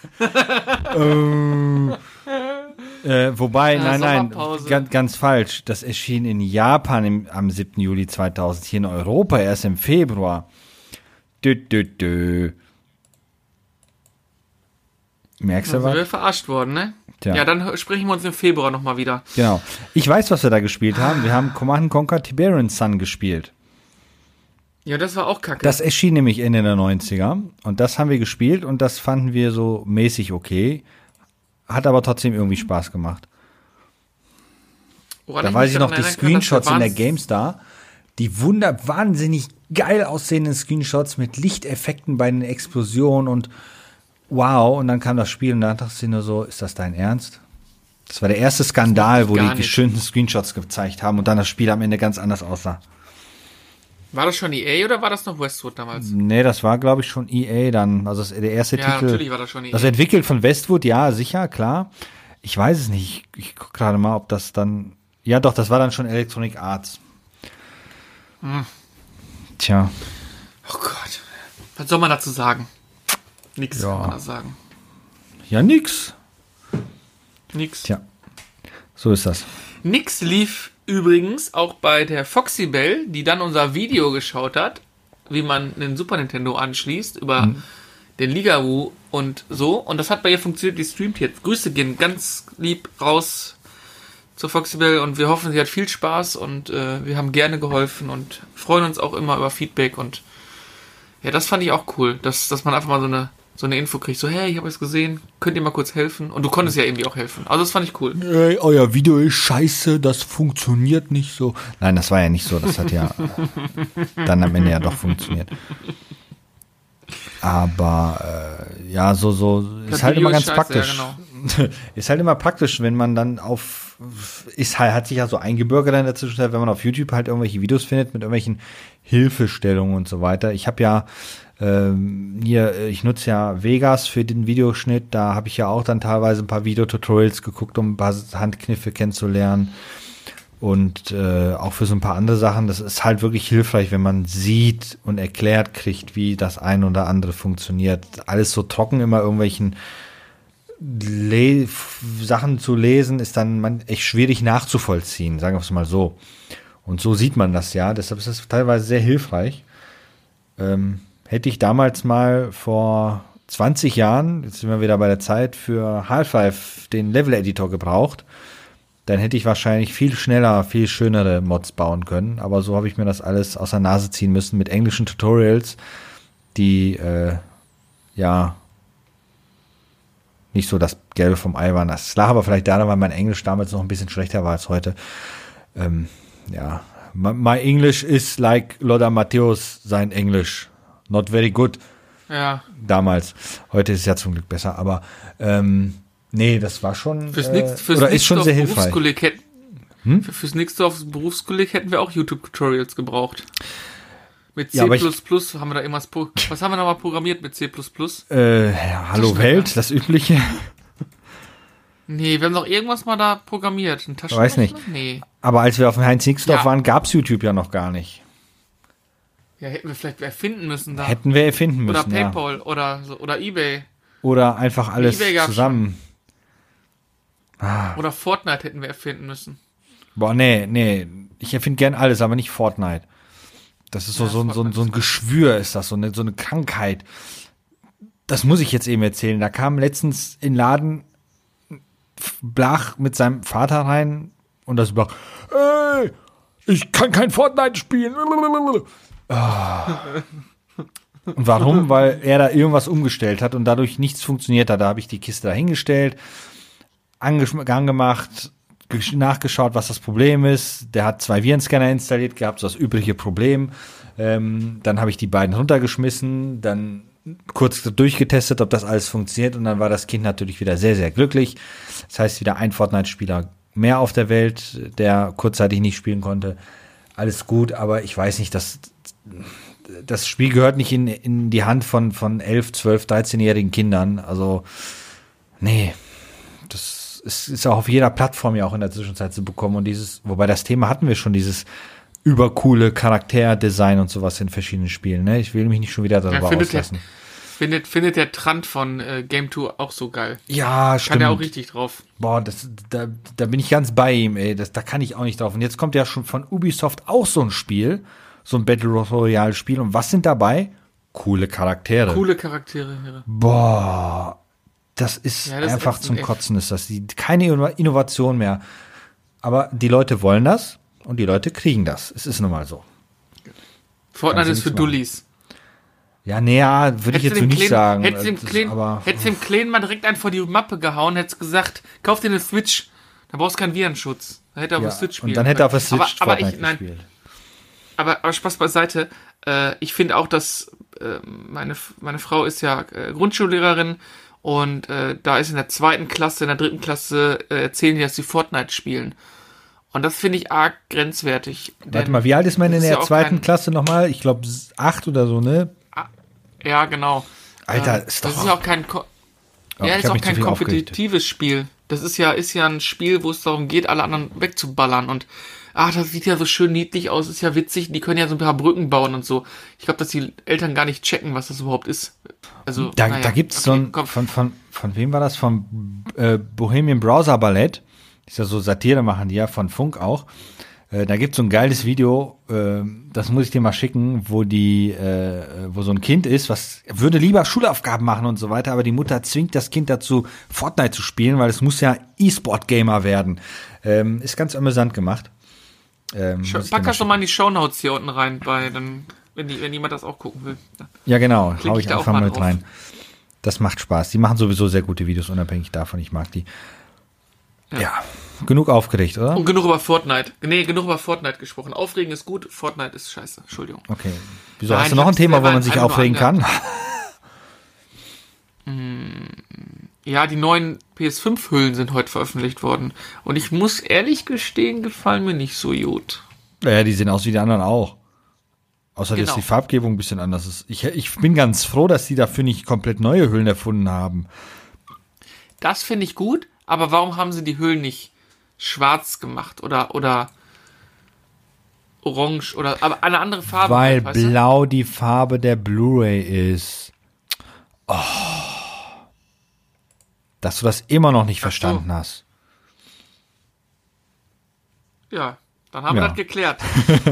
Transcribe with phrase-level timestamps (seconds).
[3.05, 4.35] Äh, wobei, Ja, nein, nein,
[4.69, 5.65] ganz, ganz falsch.
[5.65, 7.81] Das erschien in Japan im, am 7.
[7.81, 10.49] Juli 2000, hier in Europa erst im Februar.
[11.45, 12.51] Dö, dö, dö.
[15.39, 15.95] Merkst du was?
[15.95, 16.95] wir verarscht worden, ne?
[17.21, 17.35] Tja.
[17.35, 19.23] Ja, dann sprechen wir uns im Februar nochmal wieder.
[19.35, 19.61] Genau.
[19.95, 21.25] Ich weiß, was wir da gespielt haben.
[21.25, 23.53] Wir haben Command Conquer Tiberian Sun gespielt.
[24.85, 25.65] Ja, das war auch kacke.
[25.65, 27.43] Das erschien nämlich Ende der 90er.
[27.65, 30.85] Und das haben wir gespielt und das fanden wir so mäßig okay.
[31.67, 33.27] Hat aber trotzdem irgendwie Spaß gemacht.
[35.27, 37.61] Woran Da mich weiß ich noch die Screenshots in der GameStar.
[38.19, 43.51] Die wunder wahnsinnig geil aussehenden Screenshots mit Lichteffekten bei den Explosionen und
[44.29, 44.79] wow.
[44.79, 47.41] Und dann kam das Spiel und dann dachte ich nur so, ist das dein Ernst?
[48.09, 49.69] Das war der erste Skandal, wo die nicht.
[49.69, 52.81] schönsten Screenshots gezeigt haben und dann das Spiel am Ende ganz anders aussah.
[54.13, 56.07] War das schon EA oder war das noch Westwood damals?
[56.11, 58.07] Nee, das war, glaube ich, schon EA dann.
[58.07, 59.07] Also der erste Ja, Titel.
[59.07, 59.75] natürlich war das schon EA.
[59.75, 61.91] Also entwickelt von Westwood, ja, sicher, klar.
[62.43, 63.25] Ich weiß es nicht.
[63.35, 64.93] Ich, ich gucke gerade mal, ob das dann.
[65.25, 67.01] Ja, doch, das war dann schon Electronic Arts.
[68.41, 68.65] Hm.
[69.59, 69.91] Tja,
[70.69, 71.21] Oh Gott.
[71.77, 72.67] Was soll man dazu sagen?
[73.57, 73.91] Nix Ja.
[73.91, 74.57] kann man da sagen.
[75.49, 76.15] ja, nix.
[77.53, 77.83] Nix.
[77.83, 78.01] Tja,
[78.95, 79.45] so ist das.
[79.83, 84.81] Nix lief übrigens auch bei der Foxy Bell, die dann unser Video geschaut hat,
[85.31, 87.63] wie man einen Super Nintendo anschließt über mhm.
[88.19, 89.77] den Ligawoo und so.
[89.77, 91.43] Und das hat bei ihr funktioniert, die streamt jetzt.
[91.43, 93.57] Grüße gehen ganz lieb raus
[94.37, 97.59] zur Foxy Bell und wir hoffen, sie hat viel Spaß und äh, wir haben gerne
[97.59, 100.23] geholfen und freuen uns auch immer über Feedback und
[101.23, 103.77] ja, das fand ich auch cool, dass, dass man einfach mal so eine so eine
[103.77, 106.31] Info kriegt, so, hey, ich habe es gesehen, könnt ihr mal kurz helfen?
[106.31, 107.47] Und du konntest ja irgendwie auch helfen.
[107.47, 108.15] Also das fand ich cool.
[108.21, 111.55] Hey, euer Video ist scheiße, das funktioniert nicht so.
[111.81, 113.11] Nein, das war ja nicht so, das hat ja
[114.27, 115.49] dann am Ende ja doch funktioniert.
[117.41, 120.99] Aber äh, ja, so, so ist halt immer ganz scheiße, praktisch.
[120.99, 121.17] Ja,
[121.57, 121.73] genau.
[121.95, 123.87] ist halt immer praktisch, wenn man dann auf
[124.57, 127.29] ist halt, hat sich ja so eingebürgert in der Zwischenzeit, wenn man auf YouTube halt
[127.29, 128.61] irgendwelche Videos findet mit irgendwelchen
[129.03, 130.53] Hilfestellungen und so weiter.
[130.53, 131.07] Ich habe ja
[131.61, 135.85] ähm, hier, äh, ich nutze ja Vegas für den Videoschnitt, da habe ich ja auch
[135.85, 139.73] dann teilweise ein paar Videotutorials geguckt, um ein paar Handkniffe kennenzulernen.
[140.59, 144.01] Und äh, auch für so ein paar andere Sachen, das ist halt wirklich hilfreich, wenn
[144.01, 148.07] man sieht und erklärt kriegt, wie das ein oder andere funktioniert.
[148.27, 149.77] Alles so trocken immer irgendwelchen
[150.81, 151.69] Le
[152.23, 156.17] Sachen zu lesen, ist dann echt schwierig nachzuvollziehen, sagen wir es mal so.
[156.85, 159.63] Und so sieht man das ja, deshalb ist das teilweise sehr hilfreich.
[160.59, 165.55] Ähm, hätte ich damals mal vor 20 Jahren, jetzt sind wir wieder bei der Zeit,
[165.57, 168.25] für Half-Life den Level-Editor gebraucht,
[169.07, 172.41] dann hätte ich wahrscheinlich viel schneller, viel schönere Mods bauen können.
[172.41, 175.77] Aber so habe ich mir das alles aus der Nase ziehen müssen mit englischen Tutorials,
[176.57, 177.37] die äh,
[178.17, 178.57] ja
[180.55, 181.87] nicht so das Gelbe vom Ei waren.
[181.87, 184.69] Das lag aber vielleicht daran, weil mein Englisch damals noch ein bisschen schlechter war als
[184.69, 184.97] heute.
[185.77, 186.09] Ähm,
[186.51, 186.81] ja,
[187.13, 190.69] my English is like Loda Matthäus sein Englisch
[191.09, 191.79] not very good.
[192.29, 192.63] Ja.
[192.87, 193.35] Damals.
[193.73, 195.03] Heute ist es ja zum Glück besser, aber
[195.39, 195.95] ähm,
[196.33, 198.95] nee, das war schon fürs nächste, fürs oder ist schon sehr hilfreich.
[199.23, 199.43] Hätten,
[200.03, 200.23] hm?
[200.23, 203.45] Fürs nächste aufs Berufskolleg hätten wir auch YouTube-Tutorials gebraucht.
[204.55, 206.09] Mit C++ ja, ich, haben wir da irgendwas,
[206.49, 207.71] was haben wir nochmal programmiert mit C++?
[208.31, 210.41] Äh, ja, Hallo Welt, das übliche.
[212.09, 214.07] Nee, wir haben doch irgendwas mal da programmiert.
[214.09, 214.77] Ein Weiß nicht.
[214.89, 215.21] Nee.
[215.41, 216.65] Aber als wir auf dem Heinz Nixdorf ja.
[216.65, 218.23] waren, gab's YouTube ja noch gar nicht.
[219.59, 221.05] Ja, hätten wir vielleicht erfinden müssen da.
[221.05, 221.97] Hätten wir erfinden müssen.
[221.97, 222.63] Oder PayPal ja.
[222.65, 223.85] oder, oder eBay.
[224.23, 225.99] Oder einfach alles zusammen.
[227.59, 227.97] Ah.
[227.97, 229.59] Oder Fortnite hätten wir erfinden müssen.
[230.15, 231.07] Boah, nee, nee.
[231.39, 233.07] Ich erfinde gern alles, aber nicht Fortnite.
[233.91, 236.33] Das ist so, ja, so, so, so ein Geschwür, ist das, so eine, so eine
[236.33, 237.05] Krankheit.
[238.27, 239.41] Das muss ich jetzt eben erzählen.
[239.41, 241.05] Da kam letztens in Laden
[242.43, 244.33] Blach mit seinem Vater rein
[244.65, 245.09] und das über,
[245.51, 246.11] ey,
[246.67, 248.15] ich kann kein Fortnite spielen.
[251.25, 251.89] Und warum?
[251.89, 254.81] Weil er da irgendwas umgestellt hat und dadurch nichts funktioniert hat.
[254.81, 256.17] Da habe ich die Kiste dahingestellt,
[257.19, 258.53] angemacht,
[259.13, 260.95] nachgeschaut, was das Problem ist.
[260.95, 263.71] Der hat zwei Virenscanner installiert gehabt, so das übliche Problem.
[264.19, 267.03] Ähm, dann habe ich die beiden runtergeschmissen, dann
[267.55, 271.11] kurz durchgetestet, ob das alles funktioniert und dann war das Kind natürlich wieder sehr, sehr
[271.11, 271.57] glücklich.
[272.09, 276.57] Das heißt, wieder ein Fortnite-Spieler mehr auf der Welt, der kurzzeitig nicht spielen konnte.
[277.17, 278.79] Alles gut, aber ich weiß nicht, dass
[280.05, 284.19] das Spiel gehört nicht in, in die Hand von, von 11, 12, 13-jährigen Kindern.
[284.19, 284.65] Also,
[285.61, 285.95] nee,
[286.69, 289.77] das ist, ist auch auf jeder Plattform ja auch in der Zwischenzeit zu bekommen.
[289.77, 291.65] Und dieses, wobei das Thema hatten wir schon, dieses
[292.25, 295.25] übercoole Charakterdesign und sowas in verschiedenen Spielen.
[295.25, 295.39] Ne?
[295.39, 296.99] Ich will mich nicht schon wieder darüber ja, auslassen.
[297.57, 300.39] Findet, findet der Trant von äh, Game 2 auch so geil.
[300.47, 301.15] Ja, stimmt.
[301.15, 302.03] Kann er auch richtig drauf.
[302.19, 304.55] Boah, das, da, da bin ich ganz bei ihm, ey.
[304.55, 305.55] Das, da kann ich auch nicht drauf.
[305.55, 308.05] Und jetzt kommt ja schon von Ubisoft auch so ein Spiel
[308.47, 309.81] so ein Battle Royale Spiel.
[309.81, 310.71] Und was sind dabei?
[311.13, 312.15] Coole Charaktere.
[312.15, 313.23] Coole Charaktere, ja.
[313.27, 314.39] Boah,
[314.95, 316.91] das ist ja, das einfach ist zum Kotzen, ist das.
[317.17, 317.47] Keine
[317.77, 318.61] Innovation mehr.
[319.43, 322.13] Aber die Leute wollen das und die Leute kriegen das.
[322.15, 322.85] Es ist nun mal so.
[324.13, 325.26] Fortnite ist für Dullis.
[326.27, 328.05] Ja, näher würde ich jetzt so nicht Kleinen, sagen.
[328.05, 328.27] Hättest
[329.25, 332.41] du dem Kleinen mal direkt einen vor die Mappe gehauen, hättest gesagt, kauf dir eine
[332.41, 332.91] Switch.
[333.31, 334.43] Da brauchst du keinen Virenschutz.
[334.55, 336.17] Da hätte er ja, auf der Switch spielen Und dann hätte er auf der Switch
[336.21, 337.01] aber, aber ich, nein, gespielt
[337.97, 339.09] aber, aber Spaß beiseite.
[339.47, 343.97] Äh, ich finde auch, dass äh, meine, meine Frau ist ja äh, Grundschullehrerin
[344.43, 348.03] und äh, da ist in der zweiten Klasse, in der dritten Klasse äh, erzählen die,
[348.03, 349.15] dass sie Fortnite spielen.
[349.93, 351.75] Und das finde ich arg grenzwertig.
[351.87, 354.11] Warte mal, wie alt ist man in der ja zweiten Klasse nochmal?
[354.11, 355.71] Ich glaube acht oder so, ne?
[356.67, 357.25] Ja, genau.
[357.67, 358.31] Alter, äh, ist doch.
[358.31, 359.05] Das ist ja auch kein, Ko
[359.79, 361.67] oh, ja, ist auch kein kompetitives Spiel.
[361.89, 365.09] Das ist ja, ist ja ein Spiel, wo es darum geht, alle anderen wegzuballern.
[365.09, 365.27] Und
[365.73, 368.35] ach, das sieht ja so schön niedlich aus, ist ja witzig, die können ja so
[368.35, 369.47] ein paar Brücken bauen und so.
[369.79, 372.19] Ich glaube, dass die Eltern gar nicht checken, was das überhaupt ist.
[372.65, 374.07] Also, da, naja, da gibt's okay, so ein, komm.
[374.07, 375.37] von, von, von wem war das?
[375.37, 377.83] Vom äh, Bohemian Browser Ballett.
[378.27, 380.27] Ist ja so Satire machen die ja, von Funk auch.
[380.91, 384.45] Äh, da gibt's so ein geiles Video, äh, das muss ich dir mal schicken, wo
[384.45, 388.73] die, äh, wo so ein Kind ist, was würde lieber Schulaufgaben machen und so weiter,
[388.73, 393.03] aber die Mutter zwingt das Kind dazu, Fortnite zu spielen, weil es muss ja E-Sport-Gamer
[393.03, 393.41] werden.
[393.83, 395.31] Ähm, ist ganz amüsant gemacht.
[396.15, 399.61] Ähm, Pack das doch mal in die Shownotes hier unten rein, bei dann, wenn, die,
[399.61, 400.57] wenn jemand das auch gucken will.
[401.05, 402.65] Ja, genau, hau ich, ich einfach mal mit rein.
[403.43, 404.11] Das macht Spaß.
[404.11, 405.99] Die machen sowieso sehr gute Videos, unabhängig davon.
[405.99, 406.45] Ich mag die.
[407.73, 407.81] Ja.
[407.81, 407.93] ja.
[408.45, 409.37] Genug aufgeregt, oder?
[409.37, 410.33] Und genug über Fortnite.
[410.43, 411.73] Nee, genug über Fortnite gesprochen.
[411.73, 413.41] Aufregen ist gut, Fortnite ist scheiße.
[413.41, 413.83] Entschuldigung.
[413.89, 414.13] Okay.
[414.59, 416.45] Wieso Nein, hast du noch ein Thema, wo man sich aufregen kann?
[418.69, 419.29] Hm,
[420.05, 422.93] ja, die neuen PS5-Hüllen sind heute veröffentlicht worden.
[423.23, 426.23] Und ich muss ehrlich gestehen, gefallen mir nicht so gut.
[426.63, 427.97] Naja, die sehen aus wie die anderen auch.
[428.97, 429.27] Außer genau.
[429.27, 430.65] dass die Farbgebung ein bisschen anders ist.
[430.69, 434.27] Ich, ich bin ganz froh, dass die dafür nicht komplett neue Hüllen erfunden haben.
[435.61, 438.13] Das finde ich gut, aber warum haben sie die Hüllen nicht
[438.59, 440.31] schwarz gemacht oder oder
[442.03, 443.75] orange oder aber eine andere Farbe.
[443.75, 444.71] Weil halt, blau du?
[444.71, 446.21] die Farbe der Blu-ray
[446.53, 446.93] ist.
[447.89, 447.97] Oh.
[450.41, 451.95] Dass du das immer noch nicht Ach verstanden so.
[451.95, 452.25] hast.
[455.11, 455.39] Ja,
[455.71, 456.03] dann haben ja.
[456.03, 456.61] wir das geklärt.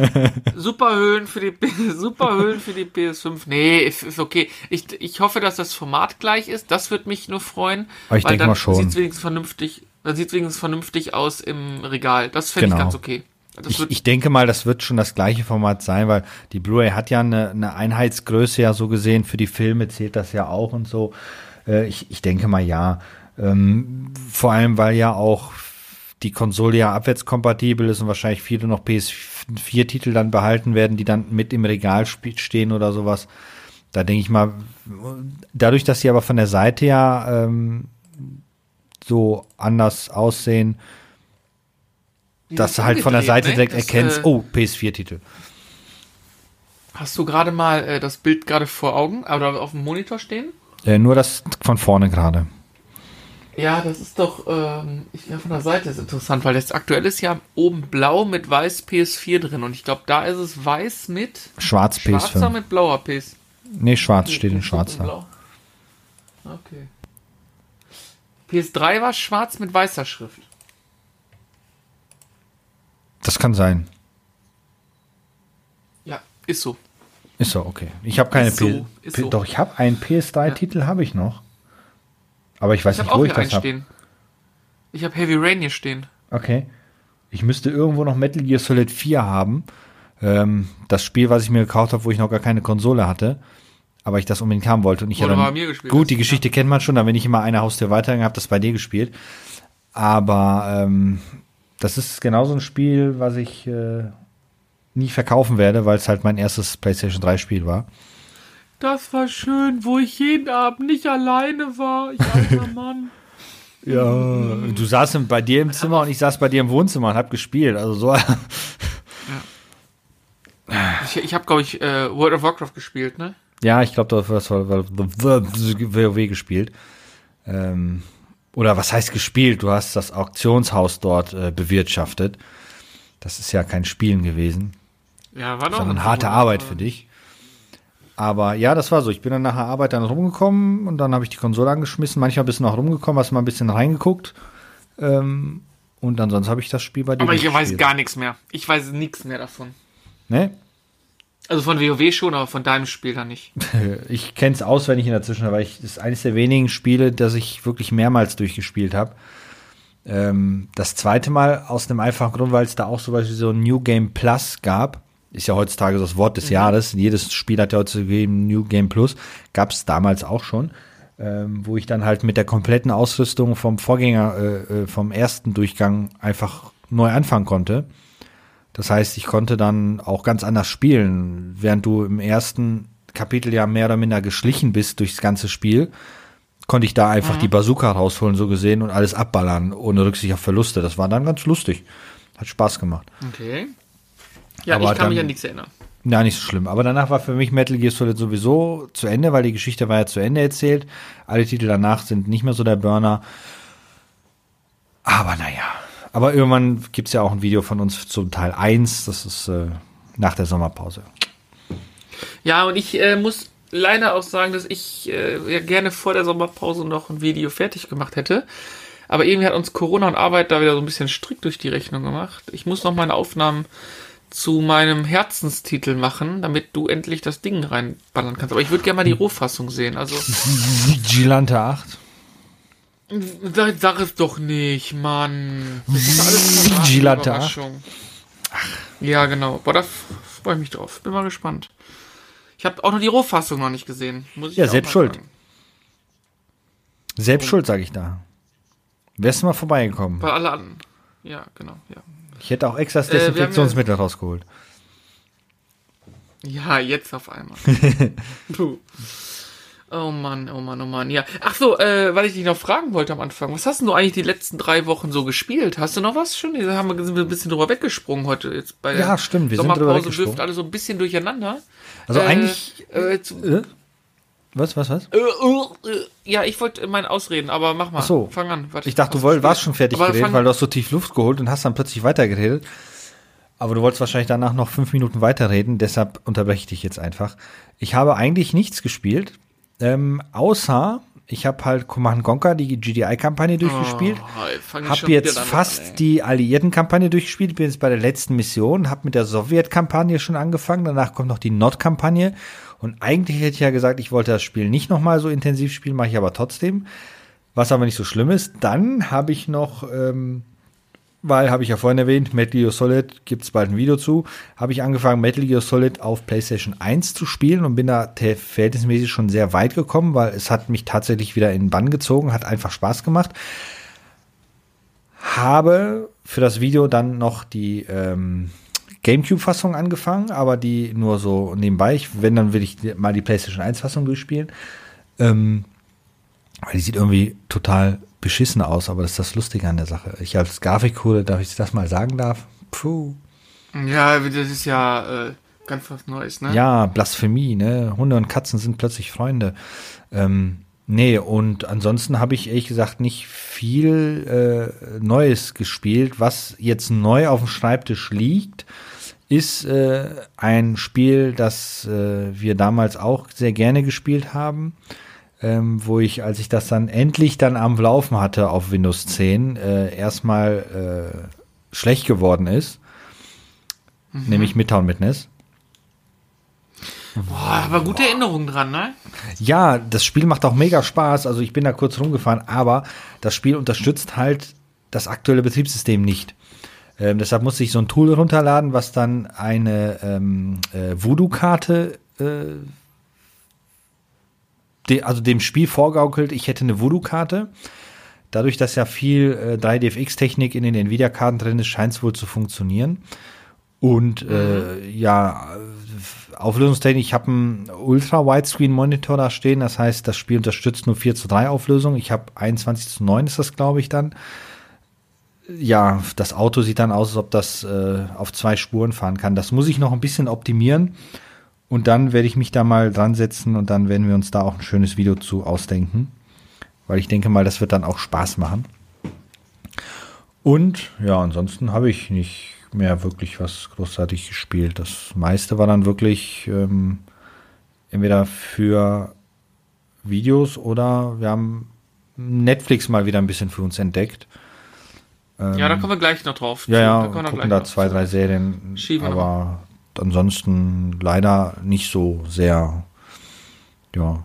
[0.54, 1.54] Superhöhlen für die
[1.90, 3.42] Superhöhlen für die PS5.
[3.46, 4.50] Nee, ist, ist, okay.
[4.70, 6.70] Ich, ich hoffe, dass das Format gleich ist.
[6.70, 7.88] Das wird mich nur freuen.
[8.08, 8.74] Aber ich denke mal schon.
[8.76, 12.28] Sieht wenigstens vernünftig dann sieht es wenigstens vernünftig aus im Regal.
[12.28, 12.76] Das finde genau.
[12.76, 13.22] ich ganz okay.
[13.68, 17.10] Ich, ich, denke mal, das wird schon das gleiche Format sein, weil die Blu-ray hat
[17.10, 19.24] ja eine, eine, Einheitsgröße ja so gesehen.
[19.24, 21.12] Für die Filme zählt das ja auch und so.
[21.66, 22.98] Äh, ich, ich denke mal ja.
[23.38, 25.52] Ähm, vor allem, weil ja auch
[26.22, 31.26] die Konsole ja abwärtskompatibel ist und wahrscheinlich viele noch PS4-Titel dann behalten werden, die dann
[31.30, 33.28] mit im Regal stehen oder sowas.
[33.92, 34.54] Da denke ich mal,
[35.52, 37.84] dadurch, dass sie aber von der Seite ja ähm,
[39.06, 40.78] so anders aussehen,
[42.50, 43.54] Die dass du halt von der Seite ne?
[43.54, 45.20] direkt das, erkennst, äh, oh, PS4-Titel.
[46.94, 50.46] Hast du gerade mal äh, das Bild gerade vor Augen oder auf dem Monitor stehen?
[50.84, 52.46] Äh, nur das von vorne gerade.
[53.56, 57.06] Ja, das ist doch, ähm, ich glaube, von der Seite ist interessant, weil das aktuell
[57.06, 61.08] ist ja oben blau mit weiß PS4 drin und ich glaube, da ist es weiß
[61.08, 62.08] mit schwarz PS5.
[62.08, 63.36] Schwarzer mit blauer PS.
[63.70, 65.26] Nee, schwarz steht in schwarzer.
[66.44, 66.88] Okay.
[68.54, 70.40] PS3 war schwarz mit weißer Schrift.
[73.22, 73.88] Das kann sein.
[76.04, 76.76] Ja, ist so.
[77.38, 77.88] Ist so, okay.
[78.04, 79.28] Ich habe keine so, P so.
[79.28, 80.86] Doch, ich habe einen PS3-Titel, ja.
[80.86, 81.42] habe ich noch.
[82.60, 83.82] Aber ich weiß ich nicht, wo ich das habe.
[84.92, 86.06] Ich habe Heavy Rain hier stehen.
[86.30, 86.66] Okay.
[87.30, 89.64] Ich müsste irgendwo noch Metal Gear Solid 4 haben.
[90.22, 93.40] Ähm, das Spiel, was ich mir gekauft habe, wo ich noch gar keine Konsole hatte
[94.04, 95.06] aber ich das unbedingt haben wollte.
[95.06, 95.54] Und ich ja dann,
[95.88, 98.46] gut, die Geschichte kennt man schon, da bin ich immer eine Haustür weiter, habe das
[98.46, 99.14] bei dir gespielt.
[99.94, 101.20] Aber ähm,
[101.80, 104.04] das ist genau so ein Spiel, was ich äh,
[104.94, 107.86] nie verkaufen werde, weil es halt mein erstes PlayStation 3 Spiel war.
[108.78, 112.12] Das war schön, wo ich jeden Abend nicht alleine war.
[112.12, 113.10] Ich alter Mann.
[113.86, 117.14] ja, du saßt bei dir im Zimmer und ich saß bei dir im Wohnzimmer und
[117.14, 117.76] hab gespielt.
[117.76, 118.14] Also so.
[118.14, 118.22] ja.
[121.04, 123.34] Ich, ich habe, glaube ich, äh, World of Warcraft gespielt, ne?
[123.64, 126.70] Ja, ich glaube, du hast WoW gespielt.
[127.46, 128.02] Ähm,
[128.54, 129.62] oder was heißt gespielt?
[129.62, 132.36] Du hast das Auktionshaus dort äh, bewirtschaftet.
[133.20, 134.74] Das ist ja kein Spielen gewesen.
[135.34, 135.78] Ja, war doch.
[135.78, 137.08] Sondern harte Arbeit für dich.
[138.16, 139.10] Aber ja, das war so.
[139.10, 142.20] Ich bin dann nach der Arbeit dann rumgekommen und dann habe ich die Konsole angeschmissen.
[142.20, 144.34] Manchmal bist du noch rumgekommen, hast mal ein bisschen reingeguckt.
[144.98, 145.62] Ähm,
[146.00, 147.22] und ansonsten habe ich das Spiel bei dir.
[147.22, 147.70] Aber ich gespielt.
[147.70, 148.36] weiß gar nichts mehr.
[148.52, 149.74] Ich weiß nichts mehr davon.
[150.28, 150.50] Ne?
[151.48, 153.52] Also von WoW schon, aber von deinem Spiel dann nicht.
[154.08, 157.12] Ich kenne es auswendig in der Zwischenzeit, weil ich das ist eines der wenigen Spiele,
[157.12, 159.12] das ich wirklich mehrmals durchgespielt habe.
[160.06, 163.50] Ähm, das zweite Mal aus einem einfachen Grund, weil es da auch sowas wie so
[163.50, 165.02] ein New Game Plus gab.
[165.32, 166.52] Ist ja heutzutage so das Wort des mhm.
[166.52, 166.92] Jahres.
[166.92, 169.16] Jedes Spiel hat ja heutzutage New Game Plus.
[169.52, 170.70] Gab es damals auch schon.
[171.18, 175.54] Ähm, wo ich dann halt mit der kompletten Ausrüstung vom Vorgänger, äh, äh vom ersten
[175.54, 177.84] Durchgang einfach neu anfangen konnte.
[178.74, 181.56] Das heißt, ich konnte dann auch ganz anders spielen.
[181.58, 185.90] Während du im ersten Kapitel ja mehr oder minder geschlichen bist durchs ganze Spiel,
[186.66, 187.40] konnte ich da einfach mhm.
[187.40, 190.82] die Bazooka rausholen, so gesehen, und alles abballern, ohne Rücksicht auf Verluste.
[190.82, 191.84] Das war dann ganz lustig.
[192.36, 193.06] Hat Spaß gemacht.
[193.32, 193.68] Okay.
[194.64, 195.68] Ja, Aber ich kann dann, mich an nichts erinnern.
[196.04, 196.66] Ja, nicht so schlimm.
[196.66, 199.98] Aber danach war für mich Metal Gear Solid sowieso zu Ende, weil die Geschichte war
[199.98, 200.86] ja zu Ende erzählt.
[201.26, 203.22] Alle Titel danach sind nicht mehr so der Burner.
[205.04, 205.62] Aber naja,
[206.14, 209.06] aber irgendwann gibt es ja auch ein Video von uns zum Teil 1.
[209.06, 209.66] Das ist äh,
[210.16, 211.02] nach der Sommerpause.
[212.44, 216.24] Ja, und ich äh, muss leider auch sagen, dass ich äh, ja gerne vor der
[216.24, 218.46] Sommerpause noch ein Video fertig gemacht hätte.
[219.08, 221.68] Aber irgendwie hat uns Corona und Arbeit da wieder so ein bisschen strikt durch die
[221.68, 222.44] Rechnung gemacht.
[222.52, 223.66] Ich muss noch meine Aufnahmen
[224.30, 228.52] zu meinem Herzenstitel machen, damit du endlich das Ding reinballern kannst.
[228.52, 229.96] Aber ich würde gerne mal die Rohfassung sehen.
[229.96, 230.14] Also
[230.86, 231.98] Vigilante 8.
[233.54, 235.82] sag, sag es doch nicht, Mann.
[235.86, 237.40] Eine Vigilante.
[239.00, 239.58] Ja, genau.
[239.64, 241.00] Boah, da freue ich mich drauf.
[241.02, 241.70] Bin mal gespannt.
[242.58, 244.26] Ich habe auch noch die Rohfassung noch nicht gesehen.
[244.36, 245.14] Muss ich Ja, selbst schuld.
[245.16, 245.28] sagen.
[247.16, 248.20] Selbst schuld, sage ich da.
[249.16, 250.18] Wärst du mal vorbeigekommen.
[250.20, 250.78] Bei alle anderen.
[251.22, 252.02] Ja, genau, ja.
[252.40, 254.44] Ich hätte auch extra das Äh, Desinfektionsmittel rausgeholt.
[256.42, 257.56] Ja, jetzt auf einmal.
[258.52, 258.78] Puh.
[259.94, 261.10] Oh Mann, oh Mann, oh Mann.
[261.10, 261.24] Ja.
[261.40, 263.52] Ach so, äh, weil ich dich noch fragen wollte am Anfang.
[263.54, 265.78] Was hast denn du eigentlich die letzten drei Wochen so gespielt?
[265.78, 266.54] Hast du noch was schon?
[266.54, 269.56] Da haben wir, sind wir ein bisschen drüber weggesprungen heute jetzt bei Ja, stimmt, wir
[269.58, 270.30] sind drüber Sommerpause weggesprungen.
[270.32, 271.58] wirft alle so ein bisschen durcheinander.
[272.08, 272.86] Also Äh, eigentlich.
[272.92, 273.62] Äh, zu, Äh?
[274.56, 275.08] Was, was, was?
[275.12, 277.98] äh, äh, äh, ja, ich wollte meine ausreden, aber mach mal.
[278.00, 278.28] Ach so.
[278.30, 278.68] Fang an.
[278.72, 279.42] Warte, Ich dachte, du was woll, gespielt?
[279.48, 281.74] warst schon fertig Aber geredet, weil du hast so tief Luft geholt und hast dann
[281.74, 282.64] plötzlich weitergeredet.
[283.58, 287.36] Aber du wolltest wahrscheinlich danach noch fünf Minuten weiterreden, deshalb unterbreche ich dich jetzt einfach.
[287.78, 289.32] Ich habe eigentlich nichts gespielt,
[289.80, 294.18] ähm, außer ich habe halt Command Conquer, die GDI-Kampagne durchgespielt.
[294.20, 297.80] Oh, ey, fang ich Hab schon wieder jetzt fast an, die Alliierten-Kampagne durchgespielt, bin jetzt
[297.80, 302.34] bei der letzten Mission, habe mit der Sowjet-Kampagne schon angefangen, danach kommt noch die Nord-Kampagne
[302.80, 305.96] und eigentlich hätte ich ja gesagt, ich wollte das Spiel nicht nochmal so intensiv spielen,
[305.96, 306.86] mache ich aber trotzdem,
[307.54, 308.56] was aber nicht so schlimm ist.
[308.60, 310.42] Dann habe ich noch, ähm,
[311.24, 314.24] weil, habe ich ja vorhin erwähnt, Metal Gear Solid, gibt es bald ein Video zu,
[314.56, 319.10] habe ich angefangen, Metal Gear Solid auf PlayStation 1 zu spielen und bin da verhältnismäßig
[319.10, 322.44] schon sehr weit gekommen, weil es hat mich tatsächlich wieder in den Bann gezogen, hat
[322.44, 323.30] einfach Spaß gemacht
[325.24, 328.50] habe für das Video dann noch die ähm,
[329.02, 331.94] GameCube-Fassung angefangen, aber die nur so nebenbei.
[331.94, 334.48] Ich, wenn, dann will ich mal die PlayStation 1-Fassung durchspielen.
[335.18, 335.64] Ähm,
[336.60, 340.16] weil die sieht irgendwie total beschissen aus, aber das ist das Lustige an der Sache.
[340.18, 342.46] Ich als Grafikkohle, darf ich das mal sagen darf?
[342.70, 343.14] Puh.
[343.86, 345.34] Ja, das ist ja äh,
[345.66, 346.54] ganz was Neues, ne?
[346.54, 347.92] Ja, Blasphemie, ne?
[347.98, 349.54] Hunde und Katzen sind plötzlich Freunde.
[350.10, 356.18] Ähm, nee, und ansonsten habe ich ehrlich gesagt nicht viel äh, Neues gespielt.
[356.18, 358.64] Was jetzt neu auf dem Schreibtisch liegt,
[359.28, 360.08] ist äh,
[360.38, 364.72] ein Spiel, das äh, wir damals auch sehr gerne gespielt haben.
[365.44, 369.56] Ähm, wo ich, als ich das dann endlich dann am Laufen hatte auf Windows 10,
[369.56, 372.80] äh, erstmal äh, schlecht geworden ist.
[374.12, 375.28] Nämlich Midtown Madness.
[377.14, 378.94] Boah, aber gute Erinnerungen dran, ne?
[379.38, 381.26] Ja, das Spiel macht auch mega Spaß.
[381.26, 382.84] Also ich bin da kurz rumgefahren, aber
[383.20, 384.54] das Spiel unterstützt halt
[384.90, 386.34] das aktuelle Betriebssystem nicht.
[386.98, 392.24] Ähm, deshalb musste ich so ein Tool runterladen, was dann eine ähm, äh, Voodoo-Karte, äh,
[395.02, 397.48] also dem Spiel vorgaukelt, ich hätte eine Voodoo-Karte.
[398.30, 402.26] Dadurch, dass ja viel äh, 3DFX-Technik in den Nvidia-Karten drin ist, scheint es wohl zu
[402.26, 402.98] funktionieren.
[403.80, 410.38] Und äh, ja, äh, Auflösungstechnik, ich habe einen Ultra-Widescreen-Monitor da stehen, das heißt, das Spiel
[410.38, 411.94] unterstützt nur 4 zu 3 Auflösung.
[411.96, 414.14] Ich habe 21 zu 9 ist das, glaube ich, dann.
[415.48, 419.36] Ja, das Auto sieht dann aus, als ob das äh, auf zwei Spuren fahren kann.
[419.36, 420.94] Das muss ich noch ein bisschen optimieren.
[421.68, 424.42] Und dann werde ich mich da mal dran setzen und dann werden wir uns da
[424.42, 426.12] auch ein schönes Video zu ausdenken.
[426.86, 428.66] Weil ich denke mal, das wird dann auch Spaß machen.
[430.42, 434.78] Und ja, ansonsten habe ich nicht mehr wirklich was großartig gespielt.
[434.78, 436.98] Das meiste war dann wirklich ähm,
[437.90, 439.14] entweder für
[440.02, 441.70] Videos oder wir haben
[442.16, 444.26] Netflix mal wieder ein bisschen für uns entdeckt.
[445.38, 446.68] Ja, da kommen wir gleich noch drauf.
[446.68, 449.60] Ja, ja, Da kommen wir gucken gleich da zwei, drei Serien, Schieben aber
[450.00, 452.84] ansonsten leider nicht so sehr,
[453.94, 454.24] ja,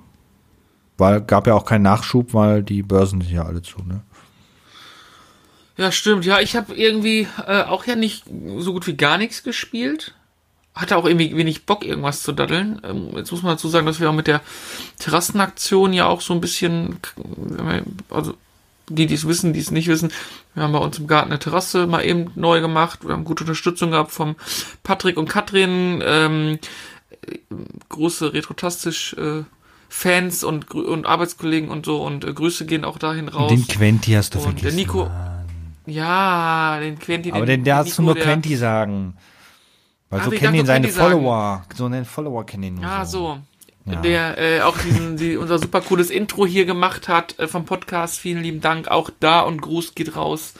[0.98, 4.02] weil gab ja auch keinen Nachschub, weil die Börsen sind ja alle zu, ne?
[5.78, 6.26] Ja, stimmt.
[6.26, 8.26] Ja, ich habe irgendwie äh, auch ja nicht
[8.58, 10.14] so gut wie gar nichts gespielt.
[10.76, 12.82] Hatte auch irgendwie wenig Bock, irgendwas zu daddeln.
[12.84, 14.42] Ähm, jetzt muss man dazu sagen, dass wir auch mit der
[14.98, 17.00] Terrassenaktion ja auch so ein bisschen,
[18.10, 18.36] also
[18.90, 20.12] die, die es wissen, die es nicht wissen,
[20.54, 23.06] wir haben bei uns im Garten eine Terrasse mal eben neu gemacht.
[23.06, 24.36] Wir haben gute Unterstützung gehabt vom
[24.84, 26.60] Patrick und Katrin, ähm,
[27.28, 27.38] äh,
[27.90, 29.44] große Retrotastisch äh,
[29.92, 33.50] Fans und, und Arbeitskollegen und so und äh, Grüße gehen auch dahin raus.
[33.52, 34.66] Den Quenti hast du und vergessen.
[34.78, 35.10] der Nico,
[35.86, 39.16] ja, den Quenti, Aber den, der hast du Nico, nur der- Quenti sagen.
[40.12, 41.12] Weil Ah, so kennen ihn seine Quenti sagen.
[41.12, 41.66] Follower.
[41.76, 43.20] So einen Follower kennen ihn nur Ah, so.
[43.20, 43.40] so.
[43.90, 44.02] Ja.
[44.02, 48.20] Der äh, auch diesen, die, unser super cooles Intro hier gemacht hat äh, vom Podcast.
[48.20, 48.88] Vielen lieben Dank.
[48.88, 50.54] Auch da und Gruß geht raus.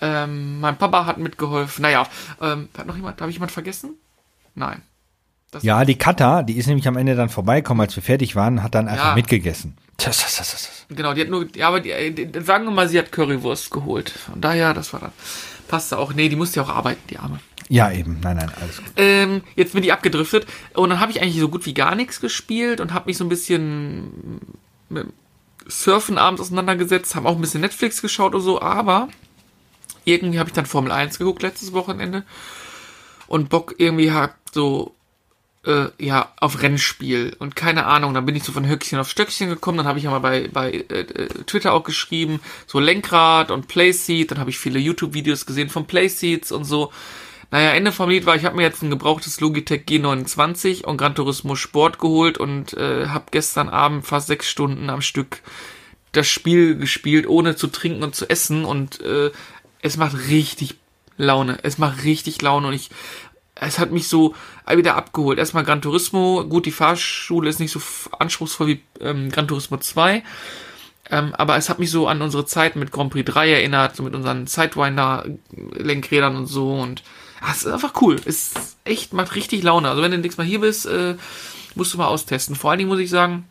[0.00, 1.82] Ähm, mein Papa hat mitgeholfen.
[1.82, 2.06] Naja,
[2.40, 3.90] ähm, hat noch jemand, habe ich jemand vergessen?
[4.54, 4.82] Nein.
[5.62, 8.74] ja, die Kata, die ist nämlich am Ende dann vorbeigekommen, als wir fertig waren, hat
[8.74, 9.14] dann einfach Ja.
[9.14, 9.76] mitgegessen.
[9.98, 10.86] Das, das, das, das.
[10.88, 13.70] Genau, die hat nur, ja, aber die, äh, die, sagen wir mal, sie hat Currywurst
[13.70, 14.12] geholt.
[14.34, 15.12] Und daher, das war dann,
[15.68, 16.12] passte auch.
[16.12, 17.38] Nee, die musste ja auch arbeiten, die Arme.
[17.68, 18.20] Ja, eben.
[18.22, 18.92] Nein, nein, alles gut.
[18.96, 22.20] Ähm, jetzt bin ich abgedriftet und dann habe ich eigentlich so gut wie gar nichts
[22.20, 24.40] gespielt und habe mich so ein bisschen
[24.88, 25.06] mit
[25.66, 29.08] Surfen abends auseinandergesetzt, haben auch ein bisschen Netflix geschaut und so, aber
[30.04, 32.24] irgendwie habe ich dann Formel 1 geguckt letztes Wochenende
[33.26, 34.94] und Bock irgendwie hat so
[35.64, 39.48] äh, ja auf Rennspiel und keine Ahnung, dann bin ich so von Höckchen auf Stöckchen
[39.48, 43.50] gekommen, dann habe ich ja mal bei bei äh, äh, Twitter auch geschrieben, so Lenkrad
[43.50, 46.92] und Playseat, dann habe ich viele YouTube Videos gesehen von Playseats und so.
[47.50, 51.14] Naja, Ende vom Lied war, ich habe mir jetzt ein gebrauchtes Logitech G29 und Gran
[51.14, 55.40] Turismo Sport geholt und äh, habe gestern Abend fast sechs Stunden am Stück
[56.12, 59.30] das Spiel gespielt, ohne zu trinken und zu essen und äh,
[59.82, 60.76] es macht richtig
[61.16, 61.58] Laune.
[61.62, 62.90] Es macht richtig Laune und ich,
[63.54, 64.34] es hat mich so
[64.68, 65.38] wieder abgeholt.
[65.38, 67.80] Erstmal Gran Turismo, gut, die Fahrschule ist nicht so
[68.18, 70.22] anspruchsvoll wie ähm, Gran Turismo 2,
[71.10, 74.02] ähm, aber es hat mich so an unsere Zeit mit Grand Prix 3 erinnert, so
[74.02, 77.02] mit unseren Sidewinder-Lenkrädern und so und
[77.44, 78.16] ah, es ist einfach cool.
[78.24, 79.88] Es ist echt, macht richtig Laune.
[79.88, 81.16] Also wenn du nächstes Mal hier bist, äh,
[81.74, 82.56] musst du mal austesten.
[82.56, 83.46] Vor allen Dingen muss ich sagen,